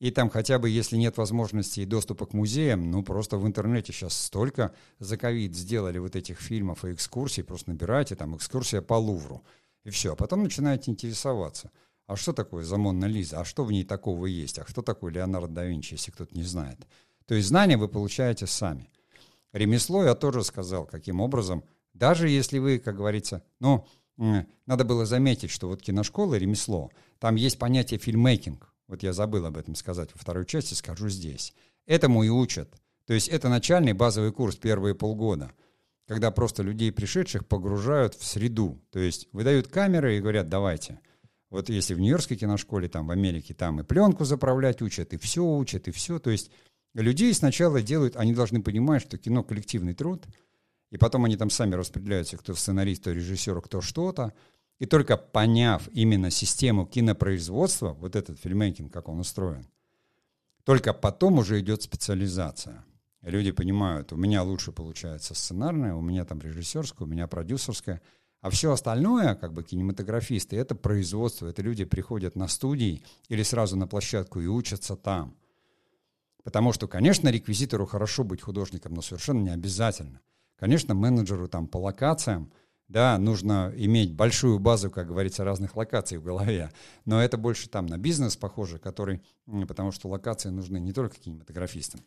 и 0.00 0.10
там 0.10 0.30
хотя 0.30 0.58
бы, 0.58 0.70
если 0.70 0.96
нет 0.96 1.18
возможности 1.18 1.80
и 1.80 1.84
доступа 1.84 2.24
к 2.24 2.32
музеям, 2.32 2.90
ну 2.90 3.02
просто 3.02 3.36
в 3.36 3.46
интернете 3.46 3.92
сейчас 3.92 4.16
столько 4.18 4.74
за 4.98 5.18
ковид 5.18 5.54
сделали 5.54 5.98
вот 5.98 6.16
этих 6.16 6.40
фильмов 6.40 6.86
и 6.86 6.94
экскурсий, 6.94 7.44
просто 7.44 7.72
набирайте 7.72 8.16
там 8.16 8.34
экскурсия 8.34 8.80
по 8.80 8.94
Лувру, 8.94 9.44
и 9.84 9.90
все. 9.90 10.14
А 10.14 10.16
потом 10.16 10.44
начинаете 10.44 10.90
интересоваться. 10.90 11.70
А 12.06 12.16
что 12.16 12.32
такое 12.32 12.64
Замонна 12.64 13.04
Лиза? 13.04 13.40
А 13.40 13.44
что 13.44 13.64
в 13.64 13.70
ней 13.70 13.84
такого 13.84 14.24
есть? 14.24 14.58
А 14.58 14.64
кто 14.64 14.80
такой 14.80 15.12
Леонардо 15.12 15.52
да 15.52 15.64
Винчи, 15.66 15.92
если 15.92 16.10
кто-то 16.10 16.34
не 16.34 16.42
знает? 16.42 16.78
То 17.26 17.34
есть 17.34 17.48
знания 17.48 17.76
вы 17.76 17.88
получаете 17.88 18.46
сами. 18.46 18.88
Ремесло 19.52 20.04
я 20.04 20.14
тоже 20.14 20.44
сказал, 20.44 20.86
каким 20.86 21.20
образом. 21.20 21.64
Даже 21.94 22.28
если 22.28 22.58
вы, 22.58 22.78
как 22.78 22.96
говорится, 22.96 23.42
ну, 23.60 23.86
надо 24.66 24.84
было 24.84 25.04
заметить, 25.06 25.50
что 25.50 25.68
вот 25.68 25.82
киношкола, 25.82 26.34
ремесло, 26.34 26.90
там 27.18 27.34
есть 27.34 27.58
понятие 27.58 27.98
фильммейкинг. 27.98 28.72
Вот 28.88 29.02
я 29.02 29.12
забыл 29.12 29.46
об 29.46 29.56
этом 29.56 29.74
сказать 29.74 30.10
во 30.12 30.18
второй 30.18 30.46
части, 30.46 30.74
скажу 30.74 31.08
здесь. 31.08 31.54
Этому 31.86 32.22
и 32.22 32.28
учат. 32.28 32.72
То 33.06 33.14
есть 33.14 33.28
это 33.28 33.48
начальный 33.48 33.92
базовый 33.92 34.32
курс 34.32 34.56
первые 34.56 34.94
полгода, 34.94 35.52
когда 36.06 36.30
просто 36.30 36.62
людей 36.62 36.92
пришедших 36.92 37.46
погружают 37.46 38.14
в 38.14 38.24
среду. 38.24 38.80
То 38.90 39.00
есть 39.00 39.28
выдают 39.32 39.68
камеры 39.68 40.16
и 40.16 40.20
говорят, 40.20 40.48
давайте. 40.48 41.00
Вот 41.50 41.68
если 41.68 41.94
в 41.94 42.00
Нью-Йоркской 42.00 42.36
киношколе, 42.36 42.88
там 42.88 43.06
в 43.06 43.10
Америке, 43.10 43.52
там 43.52 43.80
и 43.80 43.82
пленку 43.82 44.24
заправлять 44.24 44.80
учат, 44.80 45.12
и 45.12 45.18
все 45.18 45.44
учат, 45.44 45.88
и 45.88 45.90
все. 45.90 46.18
То 46.18 46.30
есть 46.30 46.50
людей 47.00 47.32
сначала 47.32 47.80
делают, 47.80 48.16
они 48.16 48.34
должны 48.34 48.62
понимать, 48.62 49.02
что 49.02 49.16
кино 49.16 49.42
коллективный 49.42 49.94
труд, 49.94 50.26
и 50.90 50.98
потом 50.98 51.24
они 51.24 51.36
там 51.36 51.48
сами 51.48 51.74
распределяются, 51.74 52.36
кто 52.36 52.54
сценарист, 52.54 53.00
кто 53.00 53.12
режиссер, 53.12 53.60
кто 53.62 53.80
что-то. 53.80 54.34
И 54.78 54.84
только 54.84 55.16
поняв 55.16 55.88
именно 55.92 56.30
систему 56.30 56.86
кинопроизводства, 56.86 57.94
вот 57.94 58.16
этот 58.16 58.38
фильмейкинг, 58.40 58.92
как 58.92 59.08
он 59.08 59.20
устроен, 59.20 59.66
только 60.64 60.92
потом 60.92 61.38
уже 61.38 61.60
идет 61.60 61.82
специализация. 61.82 62.84
Люди 63.22 63.52
понимают, 63.52 64.12
у 64.12 64.16
меня 64.16 64.42
лучше 64.42 64.72
получается 64.72 65.34
сценарная, 65.34 65.94
у 65.94 66.00
меня 66.00 66.24
там 66.24 66.40
режиссерская, 66.40 67.06
у 67.06 67.10
меня 67.10 67.28
продюсерская, 67.28 68.02
а 68.40 68.50
все 68.50 68.72
остальное, 68.72 69.36
как 69.36 69.52
бы 69.52 69.62
кинематографисты, 69.62 70.56
это 70.56 70.74
производство, 70.74 71.46
это 71.46 71.62
люди 71.62 71.84
приходят 71.84 72.34
на 72.34 72.48
студии 72.48 73.02
или 73.28 73.44
сразу 73.44 73.76
на 73.76 73.86
площадку 73.86 74.40
и 74.40 74.46
учатся 74.46 74.96
там. 74.96 75.36
Потому 76.44 76.72
что, 76.72 76.88
конечно, 76.88 77.28
реквизитору 77.28 77.86
хорошо 77.86 78.24
быть 78.24 78.42
художником, 78.42 78.94
но 78.94 79.02
совершенно 79.02 79.42
не 79.42 79.50
обязательно. 79.50 80.20
Конечно, 80.56 80.94
менеджеру 80.94 81.48
там 81.48 81.66
по 81.66 81.78
локациям– 81.78 82.52
да, 82.92 83.16
нужно 83.16 83.72
иметь 83.74 84.12
большую 84.12 84.58
базу, 84.58 84.90
как 84.90 85.06
говорится, 85.06 85.44
разных 85.44 85.76
локаций 85.76 86.18
в 86.18 86.22
голове. 86.22 86.70
Но 87.06 87.22
это 87.22 87.38
больше 87.38 87.70
там 87.70 87.86
на 87.86 87.96
бизнес 87.96 88.36
похоже, 88.36 88.78
который, 88.78 89.22
потому 89.66 89.92
что 89.92 90.08
локации 90.08 90.50
нужны 90.50 90.78
не 90.78 90.92
только 90.92 91.16
кинематографистам. 91.16 92.02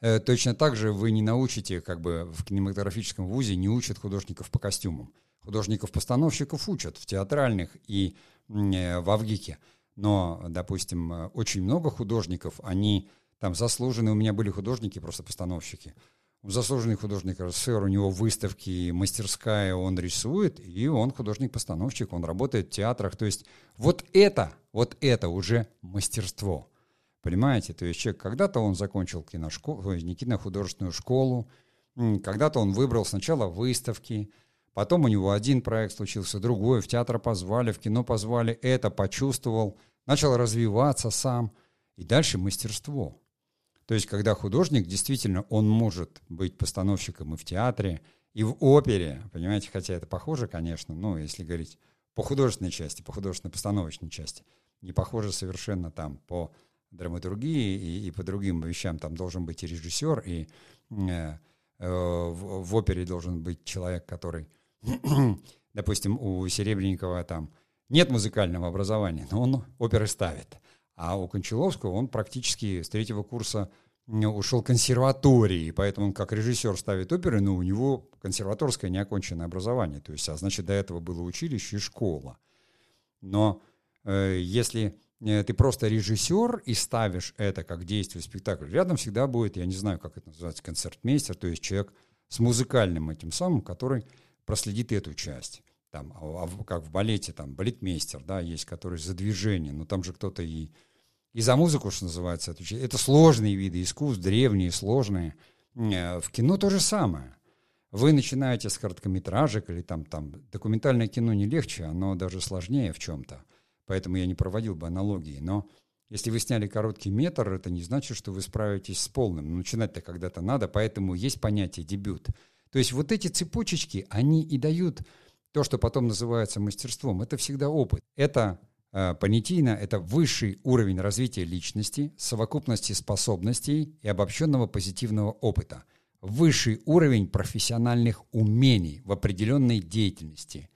Э, 0.00 0.20
точно 0.20 0.54
так 0.54 0.76
же 0.76 0.92
вы 0.92 1.10
не 1.10 1.20
научите, 1.20 1.80
как 1.80 2.00
бы 2.00 2.30
в 2.32 2.44
кинематографическом 2.44 3.26
вузе 3.26 3.56
не 3.56 3.68
учат 3.68 3.98
художников 3.98 4.52
по 4.52 4.60
костюмам. 4.60 5.12
Художников-постановщиков 5.40 6.68
учат 6.68 6.96
в 6.96 7.04
театральных 7.04 7.76
и 7.88 8.14
э, 8.48 9.00
в 9.00 9.10
Авгике. 9.10 9.58
Но, 9.96 10.44
допустим, 10.48 11.12
э, 11.12 11.26
очень 11.28 11.62
много 11.62 11.90
художников, 11.90 12.60
они 12.62 13.08
там 13.38 13.54
заслуженные, 13.54 14.12
у 14.12 14.16
меня 14.16 14.32
были 14.32 14.50
художники, 14.50 14.98
просто 14.98 15.22
постановщики– 15.22 15.94
заслуженный 16.42 16.96
художник 16.96 17.40
РСФСР, 17.40 17.82
у 17.82 17.88
него 17.88 18.10
выставки, 18.10 18.90
мастерская, 18.90 19.74
он 19.74 19.98
рисует, 19.98 20.60
и 20.60 20.88
он 20.88 21.10
художник-постановщик, 21.10 22.12
он 22.12 22.24
работает 22.24 22.68
в 22.68 22.70
театрах. 22.70 23.16
То 23.16 23.26
есть 23.26 23.44
вот 23.76 24.04
это, 24.12 24.52
вот 24.72 24.96
это 25.00 25.28
уже 25.28 25.66
мастерство. 25.82 26.68
Понимаете? 27.22 27.74
То 27.74 27.84
есть 27.84 28.00
человек 28.00 28.22
когда-то 28.22 28.60
он 28.60 28.74
закончил 28.74 29.22
киношколу, 29.22 29.82
кинохудожественную 29.98 30.92
школу, 30.92 31.48
когда-то 31.94 32.60
он 32.60 32.72
выбрал 32.72 33.04
сначала 33.04 33.46
выставки, 33.46 34.30
потом 34.74 35.04
у 35.04 35.08
него 35.08 35.32
один 35.32 35.62
проект 35.62 35.94
случился, 35.94 36.40
другой, 36.40 36.80
в 36.80 36.88
театр 36.88 37.18
позвали, 37.18 37.72
в 37.72 37.78
кино 37.78 38.04
позвали, 38.04 38.52
это 38.54 38.90
почувствовал, 38.90 39.78
начал 40.06 40.36
развиваться 40.36 41.10
сам, 41.10 41.52
и 41.96 42.04
дальше 42.04 42.38
мастерство. 42.38 43.20
То 43.86 43.94
есть, 43.94 44.06
когда 44.06 44.34
художник, 44.34 44.86
действительно, 44.86 45.42
он 45.48 45.68
может 45.68 46.22
быть 46.28 46.56
постановщиком 46.56 47.34
и 47.34 47.36
в 47.36 47.44
театре, 47.44 48.00
и 48.32 48.44
в 48.44 48.56
опере, 48.60 49.22
понимаете, 49.32 49.68
хотя 49.72 49.94
это 49.94 50.06
похоже, 50.06 50.46
конечно, 50.46 50.94
ну, 50.94 51.16
если 51.16 51.42
говорить 51.42 51.78
по 52.14 52.22
художественной 52.22 52.70
части, 52.70 53.02
по 53.02 53.12
художественно-постановочной 53.12 54.08
части, 54.08 54.44
не 54.80 54.92
похоже 54.92 55.32
совершенно 55.32 55.90
там 55.90 56.18
по 56.26 56.52
драматургии 56.90 57.78
и, 57.78 58.08
и 58.08 58.10
по 58.10 58.22
другим 58.22 58.60
вещам. 58.62 58.98
Там 58.98 59.16
должен 59.16 59.44
быть 59.44 59.62
и 59.62 59.66
режиссер, 59.66 60.20
и 60.20 60.48
э, 60.90 61.38
э, 61.78 61.88
в, 61.88 62.62
в 62.64 62.74
опере 62.74 63.04
должен 63.04 63.42
быть 63.42 63.64
человек, 63.64 64.06
который, 64.06 64.48
допустим, 65.74 66.18
у 66.20 66.46
Серебренникова 66.48 67.24
там 67.24 67.50
нет 67.88 68.10
музыкального 68.10 68.68
образования, 68.68 69.26
но 69.30 69.42
он 69.42 69.64
оперы 69.78 70.06
ставит. 70.06 70.58
А 70.96 71.16
у 71.16 71.28
Кончаловского 71.28 71.92
он 71.92 72.08
практически 72.08 72.82
с 72.82 72.88
третьего 72.88 73.22
курса 73.22 73.70
ушел 74.06 74.62
консерватории, 74.62 75.70
поэтому 75.70 76.08
он 76.08 76.12
как 76.12 76.32
режиссер 76.32 76.76
ставит 76.76 77.12
оперы, 77.12 77.40
но 77.40 77.54
у 77.54 77.62
него 77.62 78.08
консерваторское 78.20 78.90
неоконченное 78.90 79.46
образование. 79.46 80.00
То 80.00 80.12
есть, 80.12 80.28
а 80.28 80.36
значит, 80.36 80.66
до 80.66 80.72
этого 80.72 81.00
было 81.00 81.22
училище 81.22 81.76
и 81.76 81.78
школа. 81.78 82.36
Но 83.20 83.62
э, 84.04 84.38
если 84.40 84.98
э, 85.20 85.44
ты 85.44 85.54
просто 85.54 85.86
режиссер 85.86 86.62
и 86.64 86.74
ставишь 86.74 87.34
это 87.36 87.62
как 87.62 87.84
действие 87.84 88.22
спектакля, 88.22 88.66
рядом 88.66 88.96
всегда 88.96 89.26
будет, 89.26 89.56
я 89.56 89.66
не 89.66 89.76
знаю, 89.76 89.98
как 90.00 90.16
это 90.16 90.28
называется, 90.28 90.62
концертмейстер, 90.62 91.36
то 91.36 91.46
есть 91.46 91.62
человек 91.62 91.92
с 92.28 92.40
музыкальным 92.40 93.10
этим 93.10 93.30
самым, 93.30 93.60
который 93.60 94.04
проследит 94.50 94.90
эту 94.90 95.14
часть. 95.14 95.62
Там, 95.90 96.12
а, 96.20 96.44
а 96.44 96.64
как 96.64 96.82
в 96.82 96.90
балете, 96.90 97.32
там, 97.32 97.54
балетмейстер, 97.54 98.20
да, 98.24 98.40
есть, 98.40 98.64
который 98.64 98.98
за 98.98 99.14
движение, 99.14 99.72
но 99.72 99.84
там 99.84 100.02
же 100.02 100.12
кто-то 100.12 100.42
и, 100.42 100.70
и 101.32 101.40
за 101.40 101.54
музыку, 101.54 101.92
что 101.92 102.06
называется, 102.06 102.50
отвечает. 102.50 102.82
Это 102.82 102.98
сложные 102.98 103.54
виды 103.54 103.80
искусств, 103.80 104.20
древние, 104.20 104.72
сложные. 104.72 105.36
Э, 105.76 106.18
в 106.18 106.30
кино 106.30 106.56
то 106.56 106.68
же 106.68 106.80
самое. 106.80 107.36
Вы 107.92 108.12
начинаете 108.12 108.70
с 108.70 108.78
короткометражек 108.78 109.70
или 109.70 109.82
там, 109.82 110.04
там 110.04 110.32
документальное 110.50 111.06
кино 111.06 111.32
не 111.32 111.46
легче, 111.46 111.84
оно 111.84 112.16
даже 112.16 112.40
сложнее 112.40 112.92
в 112.92 112.98
чем-то. 112.98 113.44
Поэтому 113.86 114.16
я 114.16 114.26
не 114.26 114.34
проводил 114.34 114.74
бы 114.74 114.88
аналогии. 114.88 115.38
Но 115.40 115.68
если 116.08 116.30
вы 116.30 116.40
сняли 116.40 116.66
короткий 116.66 117.10
метр, 117.10 117.52
это 117.52 117.70
не 117.70 117.82
значит, 117.82 118.16
что 118.16 118.32
вы 118.32 118.42
справитесь 118.42 118.98
с 118.98 119.08
полным. 119.08 119.58
Начинать-то 119.58 120.00
когда-то 120.00 120.40
надо, 120.40 120.66
поэтому 120.66 121.14
есть 121.14 121.40
понятие 121.40 121.86
дебют. 121.86 122.28
То 122.70 122.78
есть 122.78 122.92
вот 122.92 123.12
эти 123.12 123.28
цепочечки, 123.28 124.06
они 124.10 124.42
и 124.42 124.58
дают 124.58 125.02
то, 125.52 125.64
что 125.64 125.78
потом 125.78 126.08
называется 126.08 126.60
мастерством. 126.60 127.22
Это 127.22 127.36
всегда 127.36 127.68
опыт. 127.68 128.00
Это 128.16 128.60
э, 128.92 129.14
понятийно, 129.14 129.70
это 129.70 129.98
высший 129.98 130.60
уровень 130.62 131.00
развития 131.00 131.44
личности, 131.44 132.12
совокупности 132.16 132.92
способностей 132.92 133.96
и 134.02 134.08
обобщенного 134.08 134.66
позитивного 134.66 135.32
опыта– 135.32 135.84
высший 136.20 136.82
уровень 136.84 137.26
профессиональных 137.28 138.22
умений 138.32 139.00
в 139.04 139.12
определенной 139.12 139.80
деятельности, 139.80 140.68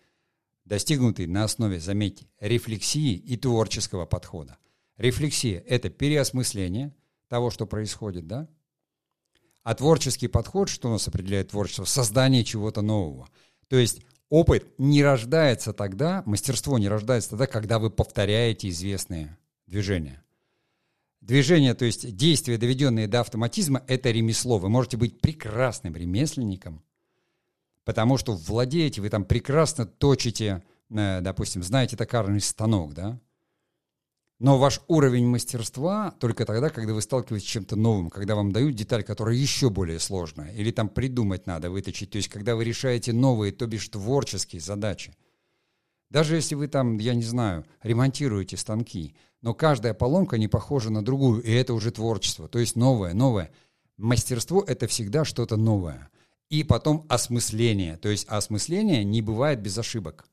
достигнутый 0.64 1.26
на 1.26 1.44
основе, 1.44 1.80
заметьте, 1.80 2.26
рефлексии 2.40 3.14
и 3.14 3.36
творческого 3.36 4.06
подхода. 4.06 4.58
Рефлексия– 4.96 5.62
это 5.66 5.90
переосмысление 5.90 6.94
того, 7.28 7.50
что 7.50 7.66
происходит, 7.66 8.26
да? 8.26 8.48
А 9.64 9.74
творческий 9.74 10.28
подход, 10.28 10.68
что 10.68 10.88
у 10.88 10.92
нас 10.92 11.08
определяет 11.08 11.48
творчество? 11.50 11.84
Создание 11.84 12.44
чего-то 12.44 12.82
нового. 12.82 13.28
То 13.68 13.76
есть 13.76 14.02
опыт 14.28 14.66
не 14.76 15.02
рождается 15.02 15.72
тогда, 15.72 16.22
мастерство 16.26 16.78
не 16.78 16.86
рождается 16.88 17.30
тогда, 17.30 17.46
когда 17.46 17.78
вы 17.78 17.90
повторяете 17.90 18.68
известные 18.68 19.38
движения. 19.66 20.22
Движение, 21.22 21.72
то 21.72 21.86
есть 21.86 22.14
действия, 22.14 22.58
доведенные 22.58 23.08
до 23.08 23.20
автоматизма, 23.20 23.82
это 23.88 24.10
ремесло. 24.10 24.58
Вы 24.58 24.68
можете 24.68 24.98
быть 24.98 25.22
прекрасным 25.22 25.96
ремесленником, 25.96 26.84
потому 27.84 28.18
что 28.18 28.34
владеете, 28.34 29.00
вы 29.00 29.08
там 29.08 29.24
прекрасно 29.24 29.86
точите, 29.86 30.62
э, 30.90 31.20
допустим, 31.22 31.62
знаете 31.62 31.96
токарный 31.96 32.42
станок, 32.42 32.92
да? 32.92 33.18
Но 34.40 34.58
ваш 34.58 34.80
уровень 34.88 35.26
мастерства 35.26 36.12
только 36.18 36.44
тогда, 36.44 36.68
когда 36.68 36.92
вы 36.92 37.02
сталкиваетесь 37.02 37.46
с 37.46 37.50
чем-то 37.50 37.76
новым, 37.76 38.10
когда 38.10 38.34
вам 38.34 38.52
дают 38.52 38.74
деталь, 38.74 39.04
которая 39.04 39.36
еще 39.36 39.70
более 39.70 40.00
сложная, 40.00 40.52
или 40.52 40.70
там 40.72 40.88
придумать 40.88 41.46
надо, 41.46 41.70
выточить, 41.70 42.10
то 42.10 42.16
есть 42.16 42.28
когда 42.28 42.56
вы 42.56 42.64
решаете 42.64 43.12
новые, 43.12 43.52
то 43.52 43.66
бишь 43.66 43.88
творческие 43.88 44.60
задачи. 44.60 45.14
Даже 46.10 46.36
если 46.36 46.56
вы 46.56 46.68
там, 46.68 46.98
я 46.98 47.14
не 47.14 47.22
знаю, 47.22 47.64
ремонтируете 47.82 48.56
станки, 48.56 49.14
но 49.40 49.54
каждая 49.54 49.94
поломка 49.94 50.36
не 50.36 50.48
похожа 50.48 50.90
на 50.90 51.04
другую, 51.04 51.42
и 51.42 51.52
это 51.52 51.74
уже 51.74 51.90
творчество, 51.90 52.48
то 52.48 52.58
есть 52.58 52.76
новое, 52.76 53.14
новое. 53.14 53.52
Мастерство— 53.96 54.64
это 54.66 54.86
всегда 54.88 55.24
что-то 55.24 55.56
новое. 55.56 56.10
И 56.50 56.64
потом 56.64 57.06
осмысление, 57.08 57.96
то 57.96 58.08
есть 58.08 58.26
осмысление 58.28 59.04
не 59.04 59.22
бывает 59.22 59.60
без 59.60 59.78
ошибок. 59.78 60.26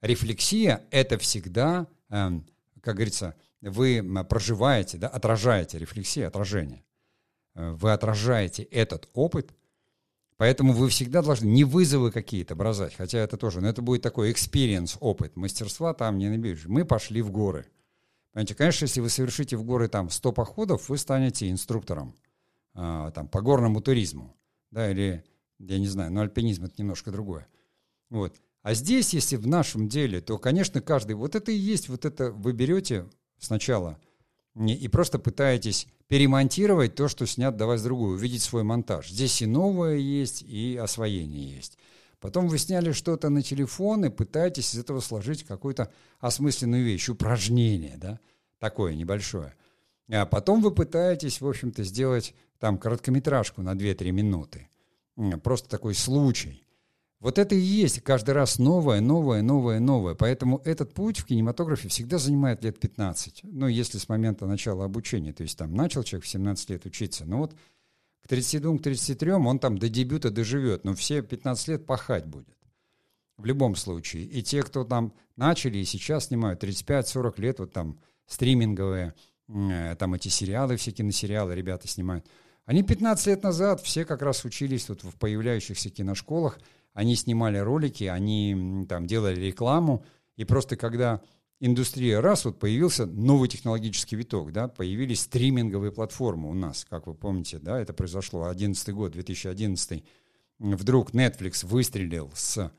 Рефлексия— 0.00 0.86
это 0.90 1.18
всегда, 1.18 1.86
эм, 2.08 2.46
как 2.82 2.96
говорится, 2.96 3.34
вы 3.60 4.02
проживаете, 4.28 4.98
да, 4.98 5.08
отражаете, 5.08 5.78
рефлексия, 5.78 6.28
отражение. 6.28 6.84
Э, 7.54 7.70
вы 7.72 7.92
отражаете 7.92 8.62
этот 8.62 9.08
опыт, 9.14 9.54
поэтому 10.36 10.72
вы 10.72 10.88
всегда 10.88 11.22
должны 11.22 11.46
не 11.46 11.64
вызовы 11.64 12.10
какие-то 12.10 12.54
бросать, 12.54 12.94
хотя 12.94 13.18
это 13.18 13.36
тоже, 13.36 13.60
но 13.60 13.68
это 13.68 13.82
будет 13.82 14.02
такой 14.02 14.32
experience, 14.32 14.96
опыт, 15.00 15.36
мастерства 15.36 15.94
там 15.94 16.18
не 16.18 16.28
наберешь. 16.28 16.66
Мы 16.66 16.84
пошли 16.84 17.22
в 17.22 17.30
горы— 17.30 17.66
Понимаете, 18.32 18.54
конечно, 18.54 18.84
если 18.84 19.00
вы 19.00 19.08
совершите 19.08 19.56
в 19.56 19.64
горы 19.64 19.88
там 19.88 20.08
100 20.08 20.32
походов, 20.32 20.88
вы 20.88 20.98
станете 20.98 21.50
инструктором 21.50 22.14
э, 22.74 23.10
там, 23.14 23.26
по 23.28 23.40
горному 23.40 23.80
туризму. 23.80 24.36
Да, 24.70 24.88
или, 24.88 25.24
я 25.58 25.78
не 25.78 25.88
знаю, 25.88 26.12
но 26.12 26.20
альпинизм 26.20 26.64
это 26.64 26.74
немножко 26.78 27.10
другое. 27.10 27.48
Вот. 28.08 28.36
А 28.62 28.74
здесь, 28.74 29.14
если 29.14 29.36
в 29.36 29.46
нашем 29.46 29.88
деле, 29.88 30.20
то, 30.20 30.38
конечно, 30.38 30.80
каждый, 30.80 31.14
вот 31.14 31.34
это 31.34 31.50
и 31.50 31.56
есть, 31.56 31.88
вот 31.88 32.04
это 32.04 32.30
вы 32.30 32.52
берете 32.52 33.06
сначала 33.38 33.98
и 34.56 34.88
просто 34.88 35.18
пытаетесь 35.18 35.86
перемонтировать 36.08 36.94
то, 36.94 37.08
что 37.08 37.24
снят, 37.24 37.56
давать 37.56 37.82
другую, 37.82 38.16
увидеть 38.16 38.42
свой 38.42 38.64
монтаж. 38.64 39.08
Здесь 39.08 39.40
и 39.42 39.46
новое 39.46 39.96
есть, 39.96 40.42
и 40.42 40.76
освоение 40.76 41.56
есть. 41.56 41.78
Потом 42.18 42.48
вы 42.48 42.58
сняли 42.58 42.92
что-то 42.92 43.30
на 43.30 43.42
телефон 43.42 44.04
и 44.04 44.10
пытаетесь 44.10 44.74
из 44.74 44.80
этого 44.80 45.00
сложить 45.00 45.44
какую-то 45.44 45.90
осмысленную 46.18 46.84
вещь, 46.84 47.08
упражнение, 47.08 47.96
да, 47.96 48.20
такое 48.58 48.94
небольшое. 48.94 49.54
А 50.10 50.26
потом 50.26 50.60
вы 50.60 50.72
пытаетесь, 50.72 51.40
в 51.40 51.48
общем-то, 51.48 51.84
сделать 51.84 52.34
там 52.58 52.76
короткометражку 52.76 53.62
на 53.62 53.72
2-3 53.74 54.10
минуты. 54.10 54.68
Просто 55.42 55.70
такой 55.70 55.94
случай. 55.94 56.62
Вот 57.20 57.38
это 57.38 57.54
и 57.54 57.58
есть 57.58 58.00
каждый 58.00 58.30
раз 58.30 58.58
новое, 58.58 59.00
новое, 59.00 59.42
новое, 59.42 59.78
новое. 59.78 60.14
Поэтому 60.14 60.62
этот 60.64 60.94
путь 60.94 61.18
в 61.18 61.26
кинематографе 61.26 61.88
всегда 61.88 62.16
занимает 62.16 62.64
лет 62.64 62.80
15. 62.80 63.42
Ну, 63.44 63.66
если 63.66 63.98
с 63.98 64.08
момента 64.08 64.46
начала 64.46 64.86
обучения. 64.86 65.34
То 65.34 65.42
есть 65.42 65.58
там 65.58 65.74
начал 65.74 66.02
человек 66.02 66.24
в 66.24 66.28
17 66.28 66.70
лет 66.70 66.86
учиться. 66.86 67.26
Но 67.26 67.38
вот 67.38 67.54
к 68.22 68.32
32-33 68.32 69.32
он 69.32 69.58
там 69.58 69.76
до 69.76 69.90
дебюта 69.90 70.30
доживет, 70.30 70.84
но 70.84 70.94
все 70.94 71.20
15 71.20 71.68
лет 71.68 71.86
пахать 71.86 72.24
будет. 72.24 72.56
В 73.36 73.44
любом 73.44 73.76
случае. 73.76 74.24
И 74.24 74.42
те, 74.42 74.62
кто 74.62 74.84
там 74.84 75.12
начали 75.36 75.78
и 75.78 75.84
сейчас 75.84 76.26
снимают 76.26 76.64
35-40 76.64 77.40
лет, 77.40 77.58
вот 77.58 77.72
там 77.72 78.00
стриминговые, 78.26 79.14
э, 79.48 79.94
там 79.98 80.14
эти 80.14 80.28
сериалы, 80.28 80.76
все 80.76 80.90
киносериалы 80.90 81.54
ребята 81.54 81.86
снимают. 81.86 82.26
Они 82.64 82.82
15 82.82 83.26
лет 83.26 83.42
назад 83.42 83.82
все 83.82 84.04
как 84.04 84.22
раз 84.22 84.44
учились 84.44 84.88
вот 84.88 85.02
в 85.02 85.16
появляющихся 85.16 85.90
киношколах, 85.90 86.58
они 86.92 87.16
снимали 87.16 87.58
ролики, 87.58 88.04
они 88.04 88.86
там 88.88 89.06
делали 89.06 89.40
рекламу, 89.40 90.04
и 90.36 90.44
просто 90.44 90.76
когда 90.76 91.20
индустрия 91.60 92.20
раз, 92.20 92.44
вот 92.44 92.58
появился 92.58 93.06
новый 93.06 93.48
технологический 93.48 94.16
виток, 94.16 94.52
да, 94.52 94.68
появились 94.68 95.20
стриминговые 95.20 95.92
платформы 95.92 96.48
у 96.50 96.54
нас, 96.54 96.86
как 96.88 97.06
вы 97.06 97.14
помните, 97.14 97.58
да, 97.58 97.80
это 97.80 97.92
произошло 97.92 98.48
11 98.48 98.94
год, 98.94 99.12
2011 99.12 100.04
вдруг 100.58 101.12
Netflix 101.12 101.64
выстрелил 101.66 102.30
с 102.34 102.70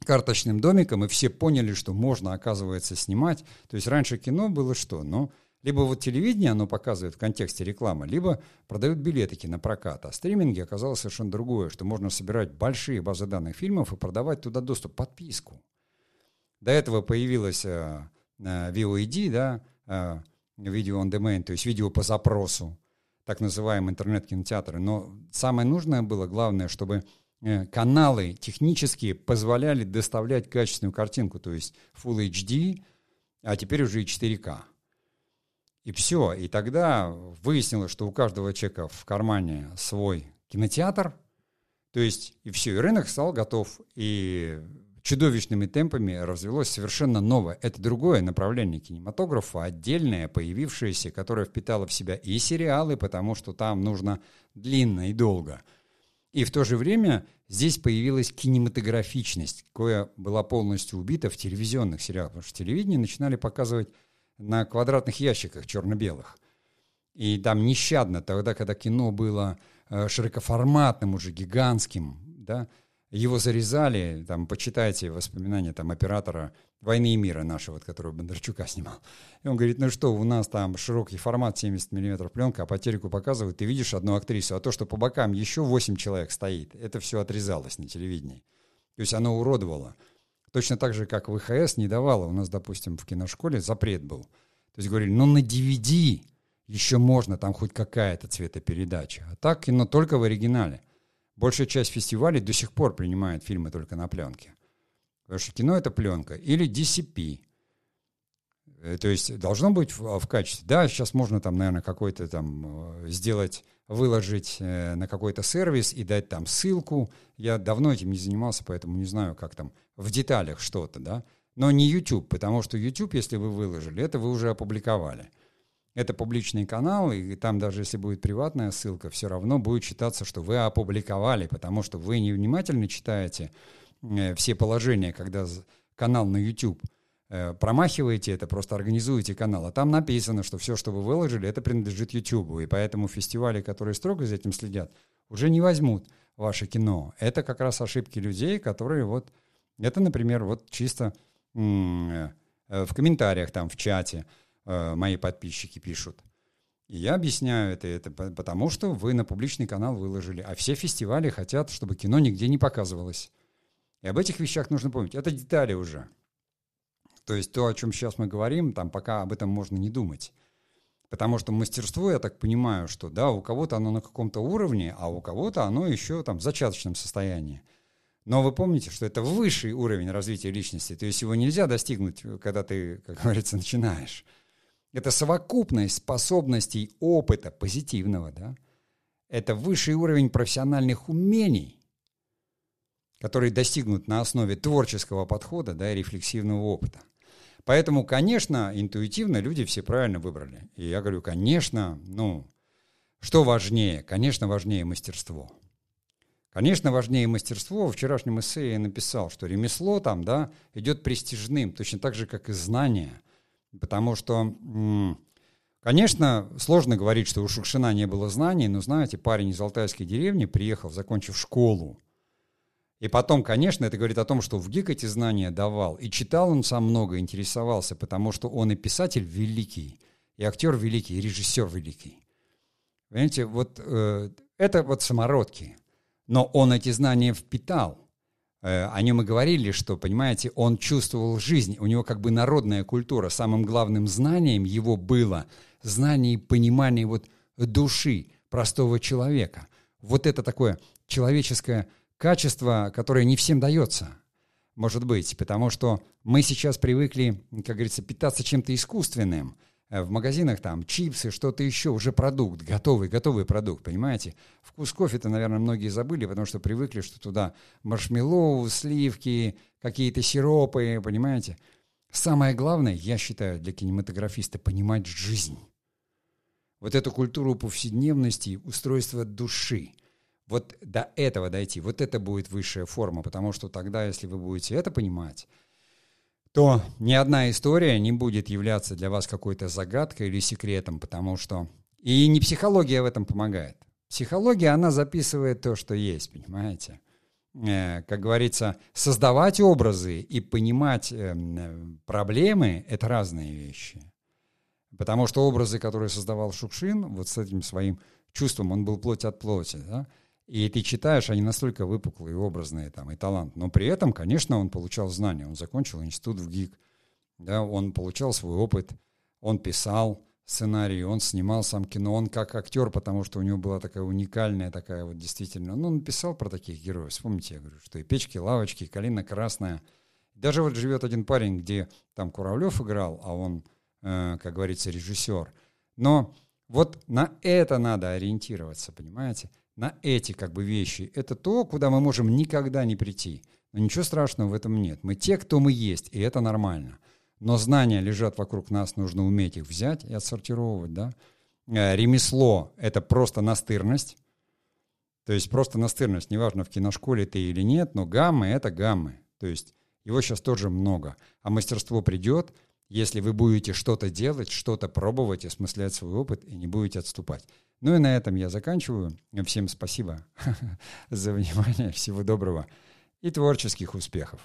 карточным 0.00 0.60
домиком, 0.60 1.04
и 1.04 1.08
все 1.08 1.28
поняли, 1.28 1.74
что 1.74 1.92
можно, 1.92 2.32
оказывается, 2.32 2.96
снимать. 2.96 3.44
То 3.68 3.76
есть 3.76 3.86
раньше 3.86 4.16
кино 4.16 4.48
было 4.48 4.74
что? 4.74 5.02
Ну, 5.02 5.30
либо 5.62 5.80
вот 5.80 6.00
телевидение 6.00 6.52
оно 6.52 6.66
показывает 6.66 7.14
в 7.14 7.18
контексте 7.18 7.64
рекламы, 7.64 8.06
либо 8.06 8.40
продают 8.68 8.98
билетики 8.98 9.46
на 9.46 9.58
прокат. 9.58 10.06
А 10.06 10.12
стриминги 10.12 10.60
оказалось 10.60 11.00
совершенно 11.00 11.30
другое, 11.30 11.68
что 11.68 11.84
можно 11.84 12.10
собирать 12.10 12.52
большие 12.52 13.02
базы 13.02 13.26
данных 13.26 13.56
фильмов 13.56 13.92
и 13.92 13.96
продавать 13.96 14.40
туда 14.40 14.60
доступ, 14.60 14.94
подписку. 14.94 15.60
До 16.60 16.70
этого 16.70 17.02
появилась 17.02 17.64
э, 17.64 18.08
э, 18.38 18.72
VOD, 18.72 19.30
да, 19.30 19.64
э, 19.86 20.20
видео 20.56 21.02
on 21.02 21.10
demand, 21.10 21.44
то 21.44 21.52
есть 21.52 21.66
видео 21.66 21.90
по 21.90 22.02
запросу, 22.02 22.76
так 23.24 23.40
называемые 23.40 23.92
интернет-кинотеатры. 23.92 24.78
Но 24.78 25.12
самое 25.30 25.66
нужное 25.66 26.02
было, 26.02 26.26
главное, 26.26 26.68
чтобы 26.68 27.04
э, 27.40 27.66
каналы 27.66 28.32
технические 28.32 29.14
позволяли 29.14 29.84
доставлять 29.84 30.48
качественную 30.48 30.92
картинку, 30.92 31.38
то 31.38 31.52
есть 31.52 31.74
Full 32.02 32.28
HD, 32.30 32.82
а 33.42 33.56
теперь 33.56 33.82
уже 33.82 34.02
и 34.02 34.04
4К. 34.04 34.58
И 35.88 35.92
все. 35.92 36.34
И 36.34 36.48
тогда 36.48 37.08
выяснилось, 37.42 37.90
что 37.90 38.06
у 38.06 38.12
каждого 38.12 38.52
человека 38.52 38.88
в 38.88 39.06
кармане 39.06 39.70
свой 39.78 40.26
кинотеатр, 40.48 41.14
то 41.94 42.00
есть 42.00 42.34
и 42.44 42.50
все, 42.50 42.74
и 42.74 42.76
рынок 42.76 43.08
стал 43.08 43.32
готов. 43.32 43.80
И 43.94 44.60
чудовищными 45.00 45.64
темпами 45.64 46.12
развелось 46.12 46.68
совершенно 46.68 47.22
новое. 47.22 47.58
Это 47.62 47.80
другое 47.80 48.20
направление 48.20 48.82
кинематографа, 48.82 49.64
отдельное, 49.64 50.28
появившееся, 50.28 51.10
которое 51.10 51.46
впитало 51.46 51.86
в 51.86 51.92
себя 51.94 52.16
и 52.16 52.38
сериалы, 52.38 52.98
потому 52.98 53.34
что 53.34 53.54
там 53.54 53.80
нужно 53.80 54.20
длинно 54.54 55.08
и 55.08 55.14
долго. 55.14 55.62
И 56.34 56.44
в 56.44 56.50
то 56.50 56.64
же 56.64 56.76
время 56.76 57.26
здесь 57.48 57.78
появилась 57.78 58.30
кинематографичность, 58.30 59.64
которая 59.72 60.10
была 60.18 60.42
полностью 60.42 60.98
убита 60.98 61.30
в 61.30 61.38
телевизионных 61.38 62.02
сериалах, 62.02 62.32
потому 62.32 62.44
что 62.44 62.58
телевидение 62.58 62.98
начинали 62.98 63.36
показывать 63.36 63.88
на 64.38 64.64
квадратных 64.64 65.20
ящиках 65.20 65.66
черно-белых. 65.66 66.38
И 67.14 67.38
там 67.38 67.66
нещадно, 67.66 68.22
тогда, 68.22 68.54
когда 68.54 68.74
кино 68.74 69.10
было 69.10 69.58
э, 69.90 70.08
широкоформатным, 70.08 71.14
уже 71.14 71.32
гигантским, 71.32 72.16
да, 72.38 72.68
его 73.10 73.38
зарезали, 73.38 74.24
там, 74.26 74.46
почитайте 74.46 75.10
воспоминания 75.10 75.72
там, 75.72 75.90
оператора 75.90 76.52
«Войны 76.80 77.14
и 77.14 77.16
мира» 77.16 77.42
нашего, 77.42 77.74
вот, 77.74 77.84
которого 77.84 78.12
Бондарчука 78.12 78.66
снимал. 78.66 79.00
И 79.42 79.48
он 79.48 79.56
говорит, 79.56 79.78
ну 79.78 79.90
что, 79.90 80.14
у 80.14 80.24
нас 80.24 80.46
там 80.46 80.76
широкий 80.76 81.16
формат 81.16 81.58
70 81.58 81.90
миллиметров 81.92 82.30
пленка, 82.30 82.62
а 82.62 82.66
по 82.66 82.78
телеку 82.78 83.08
показывают, 83.08 83.56
ты 83.56 83.64
видишь 83.64 83.94
одну 83.94 84.14
актрису, 84.14 84.54
а 84.54 84.60
то, 84.60 84.70
что 84.70 84.86
по 84.86 84.96
бокам 84.96 85.32
еще 85.32 85.62
8 85.62 85.96
человек 85.96 86.30
стоит, 86.30 86.74
это 86.76 87.00
все 87.00 87.20
отрезалось 87.20 87.78
на 87.78 87.88
телевидении. 87.88 88.44
То 88.94 89.00
есть 89.00 89.14
оно 89.14 89.38
уродовало. 89.38 89.96
Точно 90.52 90.76
так 90.76 90.94
же, 90.94 91.06
как 91.06 91.28
ВХС 91.28 91.76
не 91.76 91.88
давало. 91.88 92.26
У 92.26 92.32
нас, 92.32 92.48
допустим, 92.48 92.96
в 92.96 93.04
киношколе 93.04 93.60
запрет 93.60 94.02
был. 94.02 94.22
То 94.22 94.78
есть 94.80 94.88
говорили, 94.88 95.10
ну 95.10 95.26
на 95.26 95.38
DVD 95.38 96.22
еще 96.66 96.98
можно, 96.98 97.36
там 97.36 97.52
хоть 97.52 97.72
какая-то 97.72 98.28
цветопередача. 98.28 99.26
А 99.30 99.36
так 99.36 99.64
кино 99.64 99.86
только 99.86 100.18
в 100.18 100.22
оригинале. 100.22 100.82
Большая 101.36 101.66
часть 101.66 101.92
фестивалей 101.92 102.40
до 102.40 102.52
сих 102.52 102.72
пор 102.72 102.94
принимает 102.94 103.44
фильмы 103.44 103.70
только 103.70 103.96
на 103.96 104.08
пленке. 104.08 104.54
Потому 105.24 105.38
что 105.38 105.52
кино— 105.52 105.76
это 105.76 105.90
пленка. 105.90 106.34
Или 106.34 106.68
DCP. 106.68 107.40
Э, 108.82 108.98
то 108.98 109.08
есть 109.08 109.38
должно 109.38 109.70
быть 109.70 109.92
в, 109.92 110.18
в 110.18 110.26
качестве. 110.26 110.66
Да, 110.66 110.88
сейчас 110.88 111.14
можно 111.14 111.40
там, 111.40 111.56
наверное, 111.56 111.82
какой-то 111.82 112.26
там 112.28 113.04
э, 113.04 113.08
сделать, 113.08 113.64
выложить 113.88 114.58
э, 114.60 114.94
на 114.94 115.08
какой-то 115.08 115.42
сервис 115.42 115.92
и 115.92 116.04
дать 116.04 116.28
там 116.28 116.46
ссылку. 116.46 117.10
Я 117.36 117.58
давно 117.58 117.92
этим 117.92 118.12
не 118.12 118.18
занимался, 118.18 118.62
поэтому 118.64 118.96
не 118.98 119.06
знаю, 119.06 119.34
как 119.34 119.54
там 119.54 119.72
в 119.96 120.10
деталях 120.10 120.60
что-то, 120.60 121.00
да. 121.00 121.24
Но 121.56 121.70
не 121.70 121.88
YouTube, 121.88 122.28
потому 122.28 122.62
что 122.62 122.78
YouTube, 122.78 123.14
если 123.14 123.36
вы 123.36 123.50
выложили, 123.50 124.02
это 124.02 124.18
вы 124.18 124.30
уже 124.30 124.50
опубликовали. 124.50 125.30
Это 125.94 126.14
публичный 126.14 126.66
канал, 126.66 127.10
и 127.10 127.34
там 127.34 127.58
даже 127.58 127.80
если 127.80 127.96
будет 127.96 128.20
приватная 128.20 128.70
ссылка, 128.70 129.10
все 129.10 129.26
равно 129.26 129.58
будет 129.58 129.82
считаться, 129.82 130.24
что 130.24 130.42
вы 130.42 130.58
опубликовали, 130.58 131.48
потому 131.48 131.82
что 131.82 131.98
вы 131.98 132.20
невнимательно 132.20 132.86
читаете 132.86 133.50
э, 134.02 134.34
все 134.36 134.54
положения, 134.54 135.12
когда 135.12 135.46
канал 135.96 136.26
на 136.26 136.36
YouTube 136.36 136.80
промахиваете 137.28 138.32
это, 138.32 138.46
просто 138.46 138.74
организуете 138.74 139.34
канал, 139.34 139.66
а 139.66 139.72
там 139.72 139.90
написано, 139.90 140.42
что 140.42 140.56
все, 140.58 140.76
что 140.76 140.92
вы 140.92 141.02
выложили, 141.02 141.48
это 141.48 141.60
принадлежит 141.60 142.12
YouTube, 142.12 142.60
и 142.60 142.66
поэтому 142.66 143.06
фестивали, 143.06 143.60
которые 143.60 143.94
строго 143.94 144.24
за 144.24 144.36
этим 144.36 144.52
следят, 144.52 144.90
уже 145.28 145.50
не 145.50 145.60
возьмут 145.60 146.08
ваше 146.36 146.66
кино. 146.66 147.14
Это 147.18 147.42
как 147.42 147.60
раз 147.60 147.80
ошибки 147.80 148.18
людей, 148.18 148.58
которые 148.58 149.04
вот... 149.04 149.32
Это, 149.78 150.00
например, 150.00 150.44
вот 150.44 150.70
чисто 150.70 151.12
э, 151.54 152.28
в 152.68 152.94
комментариях 152.94 153.50
там, 153.50 153.68
в 153.68 153.76
чате– 153.76 154.24
Э, 154.68 154.94
мои 154.94 155.16
подписчики 155.16 155.78
пишут. 155.78 156.22
И 156.88 156.98
я 156.98 157.14
объясняю 157.14 157.72
это, 157.72 157.86
это 157.86 158.10
потому, 158.10 158.68
что 158.68 158.92
вы 158.92 159.14
на 159.14 159.24
публичный 159.24 159.66
канал 159.66 159.96
выложили, 159.96 160.42
а 160.42 160.54
все 160.54 160.74
фестивали 160.74 161.30
хотят, 161.30 161.70
чтобы 161.70 161.96
кино 161.96 162.18
нигде 162.18 162.48
не 162.48 162.58
показывалось. 162.58 163.32
И 164.02 164.08
об 164.08 164.18
этих 164.18 164.40
вещах 164.40 164.68
нужно 164.68 164.90
помнить. 164.90 165.14
Это 165.14 165.30
детали 165.30 165.72
уже. 165.72 166.06
То 167.28 167.34
есть 167.34 167.52
то, 167.52 167.66
о 167.66 167.74
чем 167.74 167.92
сейчас 167.92 168.16
мы 168.16 168.26
говорим, 168.26 168.72
там 168.72 168.88
пока 168.88 169.20
об 169.20 169.34
этом 169.34 169.50
можно 169.50 169.76
не 169.76 169.90
думать. 169.90 170.32
Потому 171.10 171.36
что 171.36 171.52
мастерство, 171.52 172.10
я 172.10 172.18
так 172.18 172.38
понимаю, 172.38 172.88
что 172.88 173.10
да, 173.10 173.30
у 173.30 173.42
кого-то 173.42 173.76
оно 173.76 173.90
на 173.90 174.00
каком-то 174.00 174.40
уровне, 174.40 174.96
а 174.98 175.10
у 175.10 175.20
кого-то 175.20 175.64
оно 175.64 175.86
еще 175.86 176.22
там 176.22 176.38
в 176.38 176.42
зачаточном 176.42 176.94
состоянии. 176.94 177.60
Но 178.24 178.42
вы 178.42 178.50
помните, 178.50 178.88
что 178.88 179.04
это 179.04 179.20
высший 179.20 179.72
уровень 179.72 180.10
развития 180.10 180.50
личности. 180.50 180.96
То 180.96 181.04
есть 181.04 181.20
его 181.20 181.34
нельзя 181.34 181.66
достигнуть, 181.66 182.22
когда 182.40 182.64
ты, 182.64 183.02
как 183.04 183.20
говорится, 183.22 183.58
начинаешь. 183.58 184.24
Это 184.94 185.10
совокупность 185.10 185.96
способностей 185.96 186.96
опыта 186.98 187.50
позитивного, 187.50 188.32
да? 188.32 188.56
Это 189.28 189.54
высший 189.54 189.92
уровень 189.92 190.30
профессиональных 190.30 191.10
умений, 191.10 191.78
которые 193.20 193.52
достигнут 193.52 194.08
на 194.08 194.22
основе 194.22 194.56
творческого 194.56 195.26
подхода, 195.26 195.74
да, 195.74 195.92
и 195.92 195.96
рефлексивного 195.96 196.62
опыта. 196.62 197.00
Поэтому, 197.68 198.02
конечно, 198.02 198.72
интуитивно 198.74 199.40
люди 199.40 199.66
все 199.66 199.82
правильно 199.82 200.18
выбрали. 200.18 200.70
И 200.74 200.88
я 200.88 201.02
говорю, 201.02 201.20
конечно, 201.20 202.00
ну, 202.06 202.50
что 203.20 203.44
важнее? 203.44 204.02
Конечно, 204.02 204.48
важнее 204.48 204.86
мастерство. 204.86 205.52
Конечно, 206.48 206.92
важнее 206.92 207.26
мастерство. 207.26 207.86
В 207.86 207.92
вчерашнем 207.92 208.40
эссе 208.40 208.72
я 208.72 208.78
написал, 208.78 209.28
что 209.28 209.46
ремесло 209.46 210.00
там, 210.00 210.24
да, 210.24 210.50
идет 210.72 211.02
престижным, 211.02 211.72
точно 211.72 211.98
так 211.98 212.14
же, 212.14 212.26
как 212.26 212.48
и 212.48 212.52
знание– 212.52 213.20
Потому 213.78 214.16
что, 214.16 214.54
конечно, 215.80 216.48
сложно 216.58 216.96
говорить, 216.96 217.28
что 217.28 217.42
у 217.42 217.48
Шукшина 217.48 217.92
не 217.92 218.06
было 218.06 218.28
знаний, 218.28 218.68
но, 218.68 218.80
знаете, 218.80 219.18
парень 219.18 219.50
из 219.50 219.60
Алтайской 219.60 220.06
деревни 220.06 220.46
приехал, 220.46 220.90
закончив 220.90 221.36
школу. 221.36 222.02
И 223.00 223.08
потом, 223.08 223.42
конечно, 223.44 223.84
это 223.84 223.96
говорит 223.96 224.18
о 224.18 224.24
том, 224.24 224.42
что 224.42 224.58
в 224.58 224.68
ГИК 224.68 224.90
эти 224.90 225.06
знания 225.06 225.50
давал. 225.50 225.94
И 225.96 226.10
читал 226.10 226.50
он 226.50 226.64
сам 226.64 226.84
много, 226.84 227.18
интересовался, 227.18 227.94
потому 227.94 228.32
что 228.32 228.48
он 228.48 228.72
и 228.72 228.76
писатель 228.76 229.22
великий, 229.22 230.00
и 230.36 230.44
актер 230.44 230.76
великий, 230.76 231.16
и 231.16 231.20
режиссер 231.20 231.68
великий. 231.68 232.18
Понимаете, 233.08 233.44
вот 233.44 233.78
э, 233.78 234.30
это 234.58 234.82
вот 234.82 235.02
самородки. 235.02 235.76
Но 236.26 236.44
он 236.44 236.72
эти 236.72 236.90
знания 236.90 237.32
впитал. 237.34 238.08
Э, 238.60 238.86
о 238.86 239.00
нем 239.02 239.22
и 239.22 239.24
говорили, 239.24 239.70
что, 239.70 239.96
понимаете, 239.96 240.50
он 240.56 240.78
чувствовал 240.78 241.38
жизнь, 241.38 241.76
у 241.78 241.86
него 241.86 242.02
как 242.02 242.20
бы 242.20 242.30
народная 242.30 242.82
культура. 242.82 243.28
Самым 243.28 243.62
главным 243.62 244.08
знанием 244.08 244.64
его 244.64 244.96
было 244.96 245.46
знание 245.82 246.34
и 246.34 246.38
понимание 246.38 247.06
вот 247.06 247.26
души 247.56 248.26
простого 248.50 248.98
человека. 248.98 249.68
Вот 250.00 250.26
это 250.26 250.42
такое 250.42 250.78
человеческое 251.06 251.88
качество, 252.18 252.92
которое 252.94 253.24
не 253.24 253.36
всем 253.36 253.60
дается, 253.60 254.16
может 254.74 255.04
быть, 255.04 255.36
потому 255.36 255.70
что 255.70 256.02
мы 256.22 256.42
сейчас 256.42 256.76
привыкли, 256.76 257.42
как 257.64 257.76
говорится, 257.76 258.02
питаться 258.02 258.44
чем-то 258.44 258.74
искусственным– 258.74 259.56
Э, 259.90 260.02
в 260.02 260.10
магазинах 260.10 260.60
там 260.60 260.84
чипсы, 260.84 261.30
что-то 261.30 261.62
еще, 261.62 261.90
уже 261.90 262.12
продукт, 262.12 262.62
готовый, 262.62 263.08
готовый 263.08 263.44
продукт, 263.44 263.84
понимаете? 263.84 264.34
Вкус 264.62 264.92
кофе-то, 264.92 265.28
наверное, 265.28 265.58
многие 265.58 265.88
забыли, 265.88 266.26
потому 266.26 266.46
что 266.46 266.60
привыкли, 266.60 267.00
что 267.00 267.18
туда 267.18 267.54
маршмеллоу, 267.82 268.68
сливки, 268.68 269.56
какие-то 269.80 270.20
сиропы, 270.22 271.00
понимаете? 271.02 271.56
Самое 272.10 272.54
главное, 272.54 272.94
я 272.94 273.18
считаю, 273.18 273.58
для 273.58 273.72
кинематографиста 273.72 274.58
понимать 274.58 275.06
жизнь. 275.06 275.58
Вот 276.80 276.94
эту 276.94 277.10
культуру 277.10 277.54
повседневности, 277.54 278.60
устройство 278.64 279.24
души. 279.24 279.92
Вот 280.48 280.76
до 280.80 281.10
этого 281.16 281.50
дойти, 281.50 281.80
вот 281.80 282.00
это 282.00 282.18
будет 282.18 282.50
высшая 282.50 282.86
форма, 282.86 283.22
потому 283.22 283.52
что 283.52 283.68
тогда, 283.68 284.06
если 284.06 284.26
вы 284.26 284.38
будете 284.38 284.74
это 284.74 284.90
понимать, 284.90 285.46
то 286.52 286.82
ни 286.98 287.12
одна 287.12 287.50
история 287.50 287.98
не 288.00 288.12
будет 288.12 288.48
являться 288.48 288.96
для 288.96 289.10
вас 289.10 289.26
какой-то 289.26 289.68
загадкой 289.68 290.28
или 290.28 290.40
секретом, 290.40 291.00
потому 291.00 291.36
что... 291.36 291.68
И 292.00 292.26
не 292.28 292.40
психология 292.40 293.02
в 293.02 293.04
этом 293.04 293.26
помогает. 293.26 293.76
Психология, 294.08 294.68
она 294.68 294.90
записывает 294.90 295.60
то, 295.60 295.76
что 295.76 295.94
есть, 295.94 296.32
понимаете? 296.32 297.00
Э, 297.54 298.02
как 298.02 298.20
говорится, 298.20 298.76
создавать 298.94 299.60
образы 299.60 300.20
и 300.20 300.40
понимать 300.40 301.12
э, 301.12 301.34
проблемы— 302.06 302.86
это 302.88 303.08
разные 303.08 303.52
вещи. 303.52 304.00
Потому 304.96 305.26
что 305.26 305.46
образы, 305.46 305.78
которые 305.78 306.08
создавал 306.08 306.52
Шукшин, 306.52 307.14
вот 307.14 307.28
с 307.28 307.36
этим 307.36 307.62
своим 307.62 308.00
чувством, 308.32 308.72
он 308.72 308.84
был 308.84 308.96
плоть 308.96 309.24
от 309.24 309.38
плоти, 309.38 309.76
да? 309.76 310.06
И 310.48 310.66
ты 310.70 310.80
читаешь, 310.80 311.28
они 311.28 311.42
настолько 311.42 311.84
выпуклые, 311.84 312.34
образные 312.34 312.90
там, 312.90 313.10
и 313.10 313.16
талант. 313.16 313.54
Но 313.54 313.68
при 313.68 313.86
этом, 313.86 314.14
конечно, 314.14 314.58
он 314.58 314.70
получал 314.70 315.08
знания. 315.08 315.46
Он 315.46 315.54
закончил 315.54 316.02
институт 316.02 316.40
в 316.40 316.48
ГИК. 316.48 316.76
Да, 317.36 317.62
он 317.62 317.92
получал 317.92 318.32
свой 318.32 318.56
опыт. 318.56 318.90
Он 319.40 319.58
писал 319.58 320.24
сценарии, 320.46 321.02
он 321.02 321.20
снимал 321.20 321.62
сам 321.62 321.84
кино. 321.84 322.14
Он 322.14 322.28
как 322.28 322.54
актер, 322.54 322.88
потому 322.88 323.24
что 323.24 323.38
у 323.38 323.42
него 323.42 323.58
была 323.58 323.78
такая 323.78 324.02
уникальная, 324.02 324.70
такая 324.70 325.04
вот 325.04 325.18
действительно... 325.18 325.76
Ну, 325.76 325.88
он 325.88 326.00
писал 326.00 326.34
про 326.34 326.48
таких 326.48 326.82
героев. 326.82 327.12
Вспомните, 327.12 327.56
я 327.56 327.60
говорю, 327.60 327.78
что 327.80 327.98
и 327.98 328.02
печки, 328.02 328.38
лавочки, 328.38 328.84
и 328.84 328.88
калина 328.88 329.22
красная. 329.22 329.82
Даже 330.34 330.62
вот 330.62 330.76
живет 330.76 331.04
один 331.04 331.26
парень, 331.26 331.58
где 331.58 331.90
там 332.14 332.30
Куравлев 332.30 332.80
играл, 332.80 333.20
а 333.22 333.34
он, 333.34 333.64
э, 334.00 334.38
как 334.40 334.54
говорится, 334.54 334.88
режиссер. 334.88 335.52
Но 335.96 336.34
вот 336.68 337.06
на 337.06 337.34
это 337.42 337.76
надо 337.76 338.12
ориентироваться, 338.12 338.92
понимаете? 338.92 339.50
На 339.78 339.94
эти 340.02 340.32
как 340.32 340.52
бы 340.52 340.64
вещи, 340.64 341.10
это 341.14 341.36
то, 341.36 341.64
куда 341.64 341.88
мы 341.88 342.00
можем 342.00 342.34
никогда 342.34 342.84
не 342.84 342.96
прийти. 342.96 343.44
Но 343.72 343.78
ничего 343.78 344.02
страшного 344.02 344.48
в 344.48 344.54
этом 344.54 344.82
нет. 344.82 345.04
Мы 345.04 345.14
те, 345.14 345.38
кто 345.38 345.60
мы 345.60 345.70
есть, 345.70 346.08
и 346.10 346.18
это 346.18 346.40
нормально. 346.40 346.98
Но 347.38 347.56
знания 347.58 348.00
лежат 348.00 348.38
вокруг 348.38 348.70
нас, 348.70 348.96
нужно 348.96 349.24
уметь 349.24 349.56
их 349.56 349.68
взять 349.68 350.04
и 350.04 350.12
отсортировывать, 350.12 350.92
да. 350.92 351.12
Э, 351.68 351.94
ремесло— 351.94 352.72
это 352.76 353.00
просто 353.00 353.40
настырность. 353.40 354.16
То 355.24 355.32
есть 355.32 355.48
просто 355.48 355.78
настырность, 355.78 356.32
неважно, 356.32 356.64
в 356.64 356.70
киношколе 356.70 357.24
ты 357.24 357.38
или 357.38 357.62
нет, 357.62 357.94
но 357.94 358.04
гаммы— 358.04 358.46
это 358.48 358.72
гаммы. 358.72 359.20
То 359.38 359.46
есть 359.46 359.74
его 360.04 360.20
сейчас 360.20 360.40
тоже 360.40 360.70
много. 360.70 361.14
А 361.42 361.50
мастерство 361.50 362.02
придет, 362.02 362.52
если 362.88 363.20
вы 363.20 363.32
будете 363.32 363.74
что-то 363.74 364.10
делать, 364.10 364.50
что-то 364.50 364.88
пробовать, 364.88 365.44
осмыслять 365.44 365.94
свой 365.94 366.14
опыт 366.14 366.44
и 366.44 366.56
не 366.56 366.66
будете 366.66 366.98
отступать. 366.98 367.44
Ну 367.80 367.94
и 367.94 367.98
на 367.98 368.16
этом 368.16 368.34
я 368.34 368.48
заканчиваю. 368.48 369.16
Всем 369.44 369.68
спасибо 369.68 370.18
за 371.10 371.32
внимание. 371.32 371.92
Всего 371.92 372.22
доброго. 372.22 372.66
и 373.20 373.30
творческих 373.30 373.94
успехов. 373.94 374.40